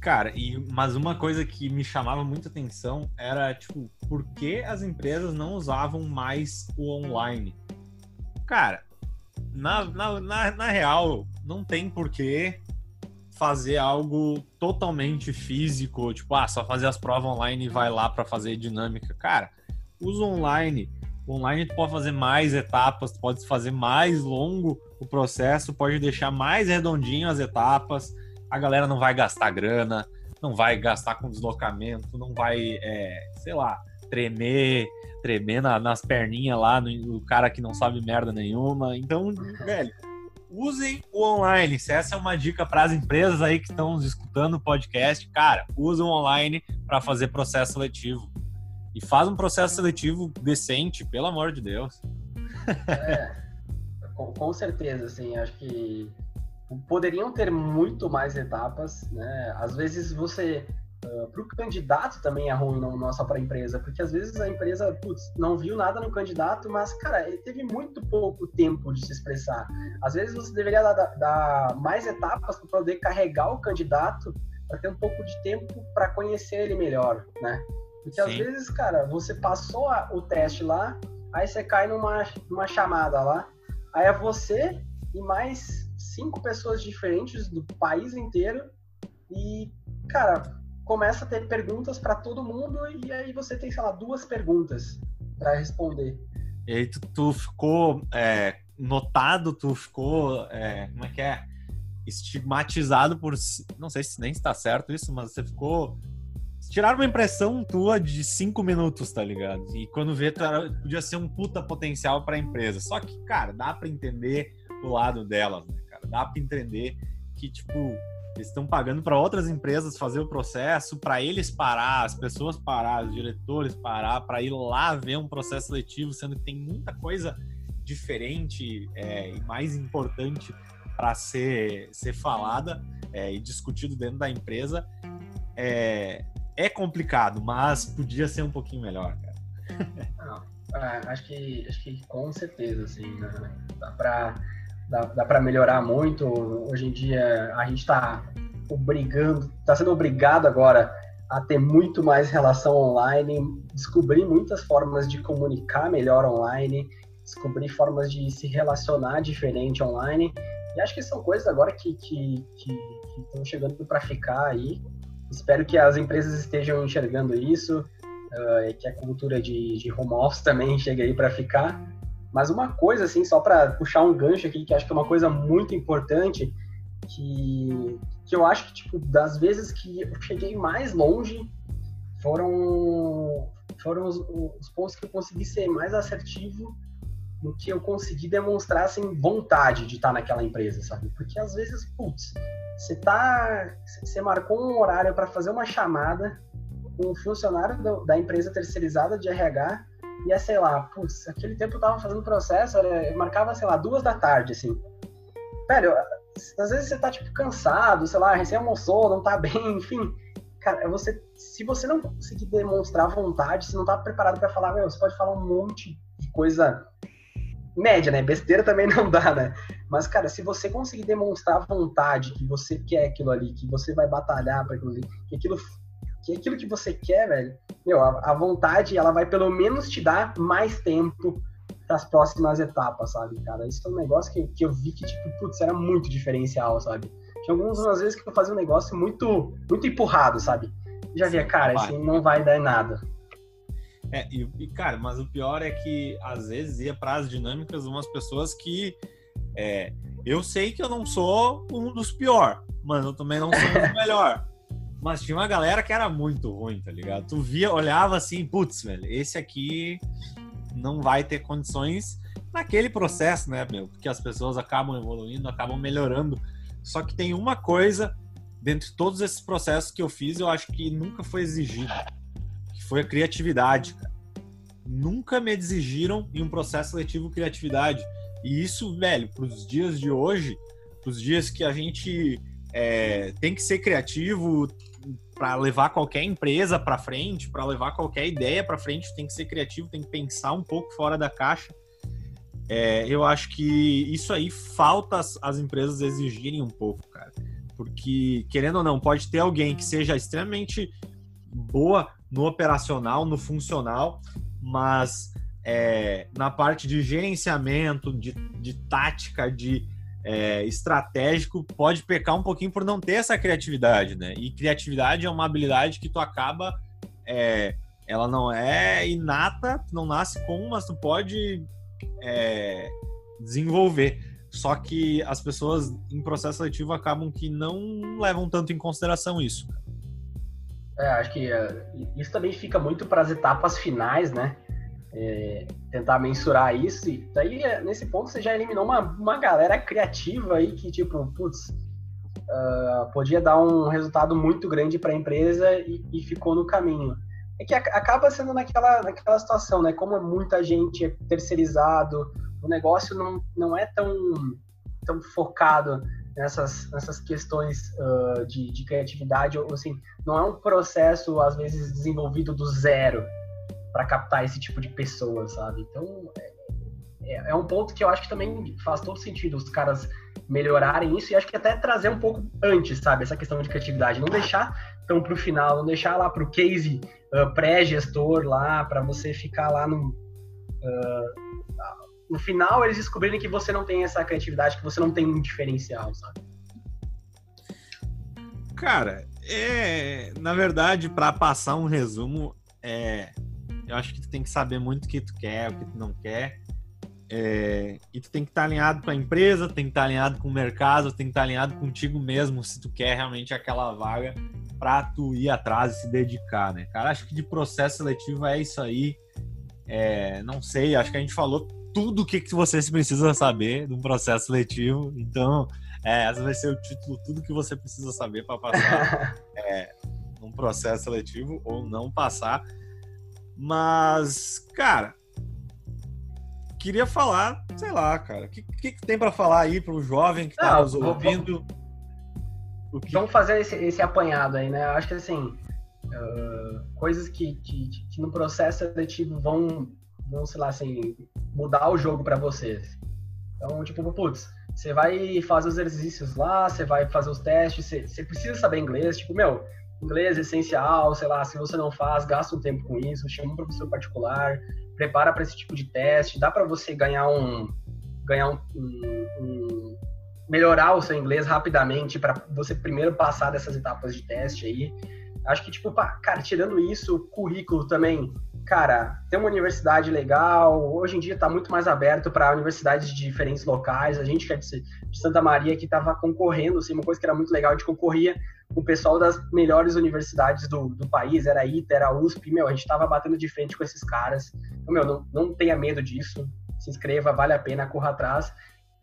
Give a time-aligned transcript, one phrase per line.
[0.00, 4.82] Cara, e, mas uma coisa que me chamava muita atenção era, tipo, por que as
[4.82, 7.54] empresas não usavam mais o online?
[8.46, 8.82] Cara,
[9.52, 12.60] na, na, na, na real, não tem porquê
[13.32, 18.24] fazer algo totalmente físico, tipo, ah, só fazer as provas online e vai lá para
[18.24, 19.14] fazer dinâmica.
[19.14, 19.50] Cara,
[20.00, 20.90] usa online.
[21.28, 26.30] Online tu pode fazer mais etapas, tu pode fazer mais longo o processo, pode deixar
[26.30, 28.14] mais redondinho as etapas.
[28.50, 30.06] A galera não vai gastar grana,
[30.42, 34.86] não vai gastar com deslocamento, não vai, é, sei lá, tremer,
[35.22, 38.96] tremer na, nas perninhas lá, no, no cara que não sabe merda nenhuma.
[38.96, 39.32] Então,
[39.64, 39.92] velho,
[40.50, 41.78] usem o online.
[41.78, 45.64] Se essa é uma dica para as empresas aí que estão escutando o podcast, cara,
[45.76, 48.30] usem o online para fazer processo seletivo.
[48.94, 52.02] E faz um processo seletivo decente, pelo amor de Deus.
[52.88, 53.49] É,
[54.20, 56.12] com, com certeza, assim, acho que
[56.86, 59.54] poderiam ter muito mais etapas, né?
[59.58, 60.66] Às vezes você
[61.02, 64.12] Uh, para o candidato também é ruim, não, não só para a empresa, porque às
[64.12, 68.46] vezes a empresa putz, não viu nada no candidato, mas, cara, ele teve muito pouco
[68.46, 69.66] tempo de se expressar.
[70.02, 74.34] Às vezes você deveria dar, dar mais etapas para poder carregar o candidato
[74.68, 77.64] para ter um pouco de tempo para conhecer ele melhor, né?
[78.04, 78.28] Porque Sim.
[78.28, 81.00] às vezes, cara, você passou a, o teste lá,
[81.32, 83.48] aí você cai numa, numa chamada lá,
[83.94, 88.70] aí é você e mais cinco pessoas diferentes do país inteiro
[89.30, 89.72] e,
[90.08, 94.24] cara, começa a ter perguntas para todo mundo e aí você tem, sei lá, duas
[94.24, 95.00] perguntas
[95.38, 96.18] para responder.
[96.66, 101.44] E aí tu, tu ficou é, notado, tu ficou, é, como é que é?
[102.06, 103.34] Estigmatizado por,
[103.78, 105.98] não sei se nem está certo isso, mas você ficou
[106.70, 109.76] tiraram uma impressão tua de cinco minutos, tá ligado?
[109.76, 112.80] E quando vê, tu era, podia ser um puta potencial para a empresa.
[112.80, 114.54] Só que, cara, dá para entender
[114.84, 116.06] o lado delas, né, cara?
[116.06, 116.96] Dá para entender
[117.36, 117.74] que, tipo,
[118.36, 123.04] eles estão pagando para outras empresas fazer o processo, para eles parar, as pessoas parar,
[123.04, 127.36] os diretores parar, para ir lá ver um processo seletivo, sendo que tem muita coisa
[127.82, 130.54] diferente é, e mais importante
[130.96, 132.80] para ser, ser falada
[133.12, 134.86] é, e discutido dentro da empresa.
[135.56, 136.24] É,
[136.56, 139.30] é complicado, mas podia ser um pouquinho melhor, cara.
[140.18, 140.42] Não,
[140.80, 143.30] é, acho, que, acho que com certeza, assim, né?
[143.78, 144.34] dá para
[144.90, 146.26] dá, dá para melhorar muito.
[146.70, 148.22] Hoje em dia a gente está
[148.68, 150.94] obrigando, está sendo obrigado agora
[151.30, 156.88] a ter muito mais relação online, descobrir muitas formas de comunicar melhor online,
[157.22, 160.34] descobrir formas de se relacionar diferente online.
[160.76, 164.82] E acho que são coisas agora que que, que, que estão chegando para ficar aí.
[165.30, 167.84] Espero que as empresas estejam enxergando isso,
[168.32, 171.80] uh, e que a cultura de, de home office também chegue aí para ficar.
[172.32, 175.06] Mas uma coisa, assim, só para puxar um gancho aqui, que acho que é uma
[175.06, 176.54] coisa muito importante,
[177.08, 181.40] que, que eu acho que, tipo, das vezes que eu cheguei mais longe,
[182.22, 183.50] foram,
[183.82, 184.16] foram os,
[184.60, 186.76] os pontos que eu consegui ser mais assertivo
[187.42, 191.08] no que eu consegui demonstrar, assim, vontade de estar naquela empresa, sabe?
[191.16, 192.34] Porque às vezes, putz,
[192.80, 196.40] você tá, você marcou um horário para fazer uma chamada
[196.96, 199.84] com um funcionário do, da empresa terceirizada de RH
[200.24, 203.76] e é, sei lá, putz, aquele tempo eu tava fazendo processo, eu marcava, sei lá,
[203.76, 204.80] duas da tarde, assim.
[205.68, 205.94] Velho,
[206.58, 210.14] às vezes você tá, tipo, cansado, sei lá, recém almoçou, não tá bem, enfim.
[210.62, 214.88] Cara, você, se você não conseguir demonstrar vontade, se não tá preparado para falar, meu,
[214.88, 216.86] você pode falar um monte de coisa
[217.76, 218.22] média, né?
[218.22, 219.54] Besteira também não dá, né?
[219.88, 224.08] Mas, cara, se você conseguir demonstrar vontade, que você quer aquilo ali, que você vai
[224.08, 224.94] batalhar para aquilo
[225.28, 225.58] que aquilo
[226.22, 227.56] que aquilo que você quer, velho,
[227.86, 231.42] meu, a, a vontade, ela vai pelo menos te dar mais tempo
[231.86, 233.66] para as próximas etapas, sabe, cara?
[233.66, 237.10] Isso é um negócio que, que eu vi que, tipo, putz, era muito diferencial, sabe?
[237.44, 240.72] Tinha algumas vezes que eu fazia um negócio muito, muito empurrado, sabe?
[241.16, 243.00] Já via, cara, assim, não vai dar nada.
[244.12, 247.86] É, e, e, cara, mas o pior é que às vezes ia para as dinâmicas
[247.86, 248.96] umas pessoas que
[249.56, 249.92] é,
[250.24, 253.86] eu sei que eu não sou um dos pior, mas eu também não sou um
[253.86, 254.46] dos melhor.
[255.00, 257.26] Mas tinha uma galera que era muito ruim, tá ligado?
[257.26, 259.98] Tu via, olhava assim, putz, velho, esse aqui
[260.74, 262.20] não vai ter condições
[262.52, 263.88] naquele processo, né, meu?
[263.88, 266.38] Porque as pessoas acabam evoluindo, acabam melhorando.
[266.82, 268.14] Só que tem uma coisa,
[268.60, 271.92] dentre todos esses processos que eu fiz, eu acho que nunca foi exigido,
[272.90, 273.94] foi a criatividade.
[274.84, 278.02] Nunca me exigiram em um processo seletivo criatividade.
[278.42, 280.58] E isso, velho, para os dias de hoje,
[281.00, 282.40] para os dias que a gente
[282.72, 284.66] é, tem que ser criativo,
[285.36, 289.44] para levar qualquer empresa para frente, para levar qualquer ideia para frente, tem que ser
[289.44, 291.72] criativo, tem que pensar um pouco fora da caixa.
[292.68, 297.32] É, eu acho que isso aí falta as, as, empresas exigirem um pouco, cara.
[297.76, 300.90] Porque, querendo ou não, pode ter alguém que seja extremamente
[301.46, 304.20] boa no operacional, no funcional,
[304.60, 305.32] mas
[305.64, 309.86] é, na parte de gerenciamento, de, de tática, de
[310.22, 314.34] é, estratégico pode pecar um pouquinho por não ter essa criatividade, né?
[314.36, 316.78] E criatividade é uma habilidade que tu acaba,
[317.26, 317.74] é,
[318.06, 321.64] ela não é inata, não nasce com, mas tu pode
[322.22, 322.88] é,
[323.40, 324.30] desenvolver.
[324.50, 329.68] Só que as pessoas em processo seletivo acabam que não levam tanto em consideração isso.
[331.00, 334.56] É, acho que uh, isso também fica muito para as etapas finais, né?
[335.12, 337.08] é, tentar mensurar isso.
[337.08, 341.68] E daí, nesse ponto, você já eliminou uma, uma galera criativa aí que, tipo, putz,
[341.68, 347.16] uh, podia dar um resultado muito grande para a empresa e, e, ficou no caminho.
[347.60, 349.92] É que acaba sendo naquela, naquela situação, né?
[349.92, 352.32] Como é muita gente é terceirizado,
[352.62, 354.14] o negócio não, não é tão,
[355.04, 356.02] tão focado
[356.40, 359.94] nessas, nessas questões uh, de, de criatividade, assim,
[360.26, 363.22] não é um processo, às vezes, desenvolvido do zero
[363.92, 365.82] para captar esse tipo de pessoa, sabe?
[365.82, 366.52] Então, é,
[367.24, 370.08] é, é, um ponto que eu acho que também faz todo sentido os caras
[370.48, 373.22] melhorarem isso e acho que até trazer um pouco antes, sabe?
[373.22, 374.18] Essa questão de criatividade.
[374.18, 374.74] Não deixar
[375.06, 377.02] tão pro final, não deixar lá pro case
[377.34, 380.08] uh, pré-gestor lá, para você ficar lá no.
[380.08, 381.50] Uh,
[382.30, 385.40] no final eles descobrirem que você não tem essa criatividade, que você não tem um
[385.40, 386.40] diferencial, sabe?
[388.76, 393.32] Cara, é, na verdade, para passar um resumo, é,
[393.86, 395.98] eu acho que tu tem que saber muito o que tu quer, o que tu
[395.98, 396.60] não quer.
[397.32, 400.06] É, e tu tem que estar tá alinhado com a empresa, tem que estar tá
[400.06, 403.52] alinhado com o mercado, tem que estar tá alinhado contigo mesmo se tu quer realmente
[403.52, 404.34] aquela vaga
[404.78, 406.86] para tu ir atrás e se dedicar, né?
[406.86, 409.16] Cara, acho que de processo seletivo é isso aí.
[409.86, 413.86] É, não sei, acho que a gente falou tudo o que, que você precisa saber
[413.86, 415.12] de um processo seletivo.
[415.16, 415.68] Então,
[416.04, 419.94] é, esse vai ser o título, tudo que você precisa saber para passar é,
[420.40, 422.62] num processo seletivo ou não passar.
[423.56, 425.14] Mas, cara,
[426.80, 430.02] queria falar, sei lá, cara, o que, que, que, tem para falar aí para o
[430.02, 431.64] jovem que está nos ouvindo?
[432.90, 433.12] Vamos, que...
[433.12, 434.86] vamos fazer esse, esse, apanhado aí, né?
[434.86, 439.92] Eu acho que assim, uh, coisas que, que, que, no processo seletivo vão,
[440.30, 441.16] vão, sei lá, assim,
[441.54, 442.98] mudar o jogo para vocês.
[443.56, 448.06] Então, tipo, putz, você vai fazer os exercícios lá, você vai fazer os testes, você,
[448.06, 449.64] você precisa saber inglês, tipo, meu,
[450.02, 453.56] inglês essencial, sei lá, se você não faz, gasta um tempo com isso, chama um
[453.56, 454.58] professor particular,
[454.96, 457.68] prepara para esse tipo de teste, dá para você ganhar um
[458.24, 459.98] ganhar um, um, um,
[460.48, 464.94] melhorar o seu inglês rapidamente para você primeiro passar dessas etapas de teste aí.
[465.46, 468.32] Acho que tipo, cara, tirando isso, currículo também
[468.64, 473.14] cara, tem uma universidade legal, hoje em dia está muito mais aberto para universidades de
[473.24, 474.18] diferentes locais.
[474.18, 477.34] A gente que é de, Santa Maria que estava concorrendo, assim, uma coisa que era
[477.34, 478.34] muito legal, a gente concorria
[478.72, 482.70] com o pessoal das melhores universidades do, do país, era ITA, era USP, meu, a
[482.70, 484.52] gente estava batendo de frente com esses caras.
[484.82, 488.52] Então, meu, não, não tenha medo disso, se inscreva, vale a pena, corra atrás.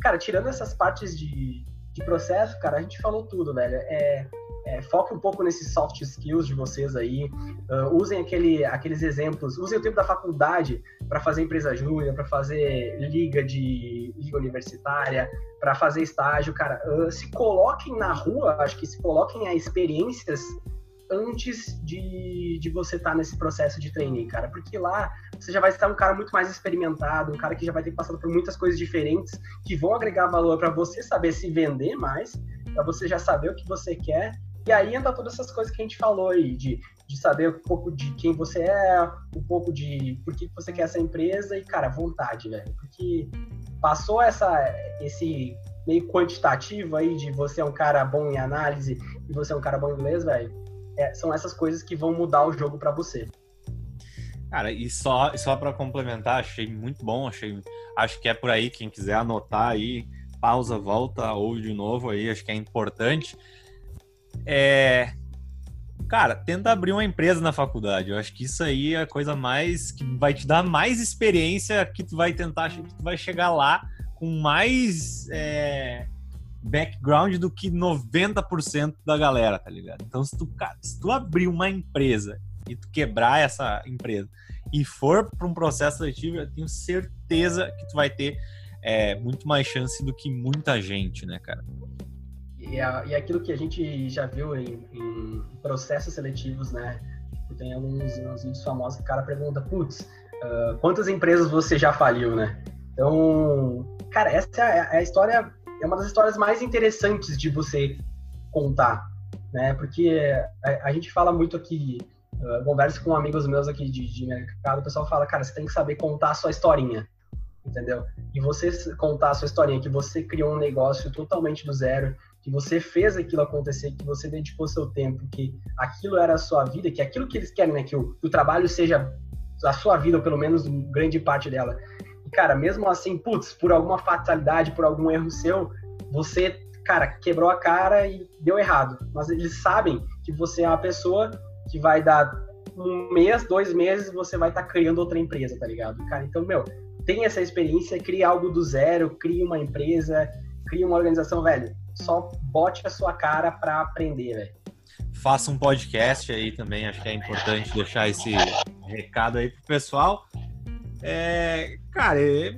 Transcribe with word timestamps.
Cara, 0.01 0.17
tirando 0.17 0.47
essas 0.47 0.73
partes 0.73 1.17
de, 1.17 1.65
de 1.97 2.05
processo, 2.05 2.59
cara, 2.59 2.77
a 2.77 2.81
gente 2.81 3.01
falou 3.01 3.23
tudo, 3.23 3.53
velho. 3.53 3.75
É, 3.75 4.27
é, 4.65 4.81
foque 4.81 5.13
um 5.13 5.19
pouco 5.19 5.43
nesses 5.43 5.73
soft 5.73 6.01
skills 6.01 6.45
de 6.45 6.53
vocês 6.53 6.95
aí. 6.95 7.29
Uh, 7.69 7.95
usem 7.95 8.21
aquele, 8.21 8.63
aqueles 8.65 9.01
exemplos. 9.01 9.57
Usem 9.57 9.79
o 9.79 9.81
tempo 9.81 9.95
da 9.95 10.03
faculdade 10.03 10.83
para 11.09 11.19
fazer 11.19 11.41
empresa 11.41 11.75
júnior, 11.75 12.13
para 12.13 12.25
fazer 12.25 12.97
liga 12.99 13.43
de 13.43 14.13
liga 14.17 14.37
universitária, 14.37 15.29
para 15.59 15.73
fazer 15.73 16.01
estágio, 16.01 16.53
cara. 16.53 16.81
Uh, 16.85 17.11
se 17.11 17.31
coloquem 17.31 17.97
na 17.97 18.13
rua, 18.13 18.57
acho 18.59 18.77
que 18.77 18.85
se 18.85 19.01
coloquem 19.01 19.47
a 19.47 19.55
experiências 19.55 20.41
antes 21.11 21.79
de, 21.83 22.59
de 22.59 22.69
você 22.69 22.97
estar 22.97 23.11
tá 23.11 23.15
nesse 23.15 23.37
processo 23.37 23.79
de 23.79 23.91
trainee, 23.91 24.27
cara. 24.27 24.49
Porque 24.49 24.77
lá 24.77 25.11
você 25.39 25.51
já 25.51 25.59
vai 25.59 25.69
estar 25.69 25.87
um 25.87 25.95
cara 25.95 26.13
muito 26.13 26.31
mais 26.31 26.49
experimentado, 26.49 27.31
um 27.31 27.37
cara 27.37 27.55
que 27.55 27.65
já 27.65 27.71
vai 27.71 27.83
ter 27.83 27.91
passado 27.91 28.19
por 28.19 28.29
muitas 28.29 28.55
coisas 28.55 28.77
diferentes 28.77 29.39
que 29.65 29.75
vão 29.75 29.93
agregar 29.93 30.27
valor 30.27 30.57
para 30.57 30.69
você 30.69 31.01
saber 31.03 31.31
se 31.31 31.49
vender 31.49 31.95
mais, 31.95 32.33
para 32.73 32.83
você 32.83 33.07
já 33.07 33.19
saber 33.19 33.51
o 33.51 33.55
que 33.55 33.67
você 33.67 33.95
quer 33.95 34.33
e 34.67 34.71
aí 34.71 34.93
entra 34.93 35.13
todas 35.13 35.33
essas 35.33 35.49
coisas 35.49 35.73
que 35.73 35.81
a 35.81 35.85
gente 35.85 35.95
falou 35.95 36.29
aí, 36.29 36.53
de, 36.53 36.81
de 37.07 37.17
saber 37.17 37.49
um 37.49 37.59
pouco 37.59 37.89
de 37.89 38.11
quem 38.15 38.33
você 38.33 38.63
é, 38.63 39.01
um 39.33 39.41
pouco 39.41 39.71
de 39.71 40.21
por 40.25 40.35
que 40.35 40.51
você 40.53 40.73
quer 40.73 40.81
essa 40.81 40.99
empresa 40.99 41.57
e, 41.57 41.63
cara, 41.63 41.87
vontade, 41.87 42.49
velho. 42.49 42.69
Porque 42.73 43.29
passou 43.79 44.21
essa, 44.21 44.65
esse 44.99 45.55
meio 45.87 46.05
quantitativo 46.09 46.97
aí 46.97 47.15
de 47.15 47.31
você 47.31 47.61
é 47.61 47.63
um 47.63 47.71
cara 47.71 48.03
bom 48.03 48.29
em 48.29 48.37
análise 48.37 48.97
e 49.29 49.33
você 49.33 49.53
é 49.53 49.55
um 49.55 49.61
cara 49.61 49.77
bom 49.77 49.91
em 49.91 49.93
inglês, 49.93 50.25
velho. 50.25 50.53
É, 50.97 51.13
são 51.13 51.33
essas 51.33 51.53
coisas 51.53 51.83
que 51.83 51.95
vão 51.95 52.13
mudar 52.13 52.45
o 52.45 52.51
jogo 52.51 52.77
para 52.77 52.91
você. 52.91 53.27
Cara, 54.49 54.71
e 54.71 54.89
só, 54.89 55.35
só 55.37 55.55
para 55.55 55.73
complementar, 55.73 56.39
achei 56.39 56.67
muito 56.67 57.03
bom, 57.05 57.27
achei, 57.27 57.61
acho 57.97 58.19
que 58.21 58.29
é 58.29 58.33
por 58.33 58.49
aí, 58.49 58.69
quem 58.69 58.89
quiser 58.89 59.15
anotar 59.15 59.69
aí, 59.69 60.07
pausa, 60.39 60.77
volta, 60.77 61.31
ouve 61.33 61.61
de 61.61 61.73
novo 61.73 62.09
aí, 62.09 62.29
acho 62.29 62.45
que 62.45 62.51
é 62.51 62.55
importante. 62.55 63.37
É, 64.45 65.13
cara, 66.07 66.35
tenta 66.35 66.71
abrir 66.71 66.93
uma 66.93 67.03
empresa 67.03 67.41
na 67.41 67.51
faculdade. 67.51 68.11
Eu 68.11 68.17
acho 68.17 68.33
que 68.33 68.45
isso 68.45 68.63
aí 68.63 68.93
é 68.93 69.01
a 69.01 69.07
coisa 69.07 69.35
mais 69.35 69.91
que 69.91 70.03
vai 70.17 70.33
te 70.33 70.47
dar 70.47 70.63
mais 70.63 71.01
experiência 71.01 71.85
que 71.85 72.03
tu 72.03 72.15
vai 72.15 72.33
tentar, 72.33 72.69
que 72.69 72.81
tu 72.81 73.03
vai 73.03 73.17
chegar 73.17 73.51
lá 73.51 73.85
com 74.15 74.39
mais 74.39 75.27
é, 75.29 76.07
background 76.61 77.35
do 77.37 77.49
que 77.49 77.69
90% 77.69 78.95
da 79.05 79.17
galera, 79.17 79.59
tá 79.59 79.69
ligado? 79.69 80.03
Então, 80.03 80.23
se 80.23 80.37
tu, 80.37 80.47
cara, 80.47 80.77
se 80.81 80.99
tu 80.99 81.11
abrir 81.11 81.47
uma 81.47 81.69
empresa 81.69 82.39
e 82.67 82.75
tu 82.75 82.89
quebrar 82.89 83.39
essa 83.39 83.81
empresa 83.85 84.29
e 84.73 84.83
for 84.83 85.29
para 85.37 85.47
um 85.47 85.53
processo 85.53 85.99
seletivo, 85.99 86.37
eu 86.37 86.51
tenho 86.51 86.67
certeza 86.67 87.71
que 87.77 87.87
tu 87.87 87.95
vai 87.95 88.09
ter 88.09 88.37
é, 88.83 89.15
muito 89.15 89.47
mais 89.47 89.65
chance 89.67 90.03
do 90.03 90.13
que 90.13 90.29
muita 90.29 90.81
gente, 90.81 91.25
né, 91.25 91.39
cara? 91.39 91.63
e, 92.69 92.79
é, 92.79 93.07
e 93.07 93.15
aquilo 93.15 93.39
que 93.39 93.51
a 93.51 93.57
gente 93.57 94.09
já 94.09 94.25
viu 94.25 94.55
em, 94.55 94.85
em 94.91 95.43
processos 95.61 96.13
seletivos, 96.13 96.71
né? 96.71 96.99
Tem 97.57 97.73
alguns, 97.73 98.19
alguns 98.19 98.43
vídeos 98.43 98.63
famosos 98.63 98.97
que 98.97 99.03
o 99.03 99.05
cara 99.05 99.23
pergunta, 99.23 99.61
putz, 99.61 100.01
uh, 100.01 100.77
quantas 100.79 101.07
empresas 101.07 101.49
você 101.49 101.77
já 101.77 101.93
faliu, 101.93 102.35
né? 102.35 102.61
Então, 102.91 103.97
cara, 104.11 104.31
essa 104.31 104.49
é 104.61 104.61
a, 104.61 104.93
é 104.93 104.97
a, 104.97 105.01
história, 105.01 105.51
é 105.81 105.85
uma 105.85 105.97
das 105.97 106.07
histórias 106.07 106.37
mais 106.37 106.61
interessantes 106.61 107.37
de 107.37 107.49
você 107.49 107.97
contar, 108.51 109.07
né? 109.53 109.73
Porque 109.73 110.09
a, 110.63 110.87
a 110.87 110.91
gente 110.91 111.11
fala 111.11 111.31
muito 111.31 111.55
aqui, 111.55 111.99
uh, 112.35 113.03
com 113.03 113.15
amigos 113.15 113.47
meus 113.47 113.67
aqui 113.67 113.89
de, 113.89 114.07
de 114.07 114.25
mercado, 114.25 114.79
o 114.79 114.83
pessoal 114.83 115.07
fala, 115.07 115.25
cara, 115.25 115.43
você 115.43 115.53
tem 115.53 115.65
que 115.65 115.71
saber 115.71 115.95
contar 115.95 116.31
a 116.31 116.33
sua 116.33 116.49
historinha, 116.49 117.07
entendeu? 117.65 118.05
E 118.33 118.39
você 118.39 118.95
contar 118.95 119.31
a 119.31 119.33
sua 119.33 119.45
historinha, 119.45 119.79
que 119.79 119.89
você 119.89 120.23
criou 120.23 120.55
um 120.55 120.59
negócio 120.59 121.11
totalmente 121.11 121.65
do 121.65 121.73
zero, 121.73 122.15
que 122.41 122.49
você 122.49 122.79
fez 122.79 123.17
aquilo 123.17 123.41
acontecer, 123.41 123.91
que 123.91 124.05
você 124.05 124.29
dedicou 124.29 124.67
seu 124.67 124.87
tempo, 124.87 125.27
que 125.31 125.53
aquilo 125.77 126.17
era 126.17 126.35
a 126.35 126.37
sua 126.37 126.63
vida, 126.65 126.89
que 126.89 127.01
aquilo 127.01 127.27
que 127.27 127.37
eles 127.37 127.51
querem, 127.51 127.73
né, 127.73 127.83
que 127.83 127.95
o, 127.95 128.17
o 128.23 128.29
trabalho 128.29 128.69
seja 128.69 129.13
a 129.63 129.73
sua 129.73 129.97
vida, 129.97 130.17
ou 130.17 130.23
pelo 130.23 130.37
menos 130.37 130.67
grande 130.91 131.19
parte 131.19 131.49
dela. 131.49 131.77
Cara, 132.33 132.55
mesmo 132.55 132.89
assim, 132.89 133.17
putz, 133.17 133.53
por 133.53 133.71
alguma 133.71 133.97
fatalidade, 133.97 134.71
por 134.71 134.85
algum 134.85 135.09
erro 135.09 135.29
seu, 135.29 135.71
você, 136.11 136.59
cara, 136.85 137.07
quebrou 137.07 137.49
a 137.49 137.57
cara 137.57 138.07
e 138.07 138.27
deu 138.39 138.57
errado. 138.57 138.97
Mas 139.13 139.29
eles 139.29 139.61
sabem 139.61 140.03
que 140.23 140.31
você 140.31 140.63
é 140.63 140.67
uma 140.67 140.77
pessoa 140.77 141.31
que 141.69 141.79
vai 141.79 142.01
dar 142.01 142.31
um 142.77 143.11
mês, 143.11 143.47
dois 143.47 143.73
meses, 143.73 144.13
você 144.13 144.37
vai 144.37 144.49
estar 144.49 144.63
tá 144.63 144.67
criando 144.67 144.99
outra 144.99 145.17
empresa, 145.17 145.57
tá 145.59 145.67
ligado? 145.67 145.97
Cara, 146.07 146.23
então, 146.25 146.45
meu, 146.45 146.63
tem 147.05 147.25
essa 147.25 147.41
experiência, 147.41 147.99
cria 147.99 148.27
algo 148.27 148.49
do 148.49 148.63
zero, 148.63 149.11
cria 149.17 149.45
uma 149.45 149.57
empresa, 149.57 150.29
cria 150.67 150.85
uma 150.85 150.95
organização, 150.95 151.41
velho. 151.41 151.75
Só 151.95 152.29
bote 152.43 152.85
a 152.85 152.89
sua 152.89 153.13
cara 153.13 153.51
para 153.51 153.81
aprender, 153.81 154.35
velho. 154.35 154.55
Faça 155.13 155.49
um 155.49 155.57
podcast 155.57 156.31
aí 156.31 156.51
também, 156.51 156.87
acho 156.87 157.01
que 157.01 157.09
é 157.09 157.13
importante 157.13 157.73
deixar 157.73 158.07
esse 158.07 158.31
recado 158.85 159.39
aí 159.39 159.49
pro 159.49 159.63
pessoal. 159.63 160.25
É, 161.01 161.77
cara, 161.91 162.19
é, 162.21 162.55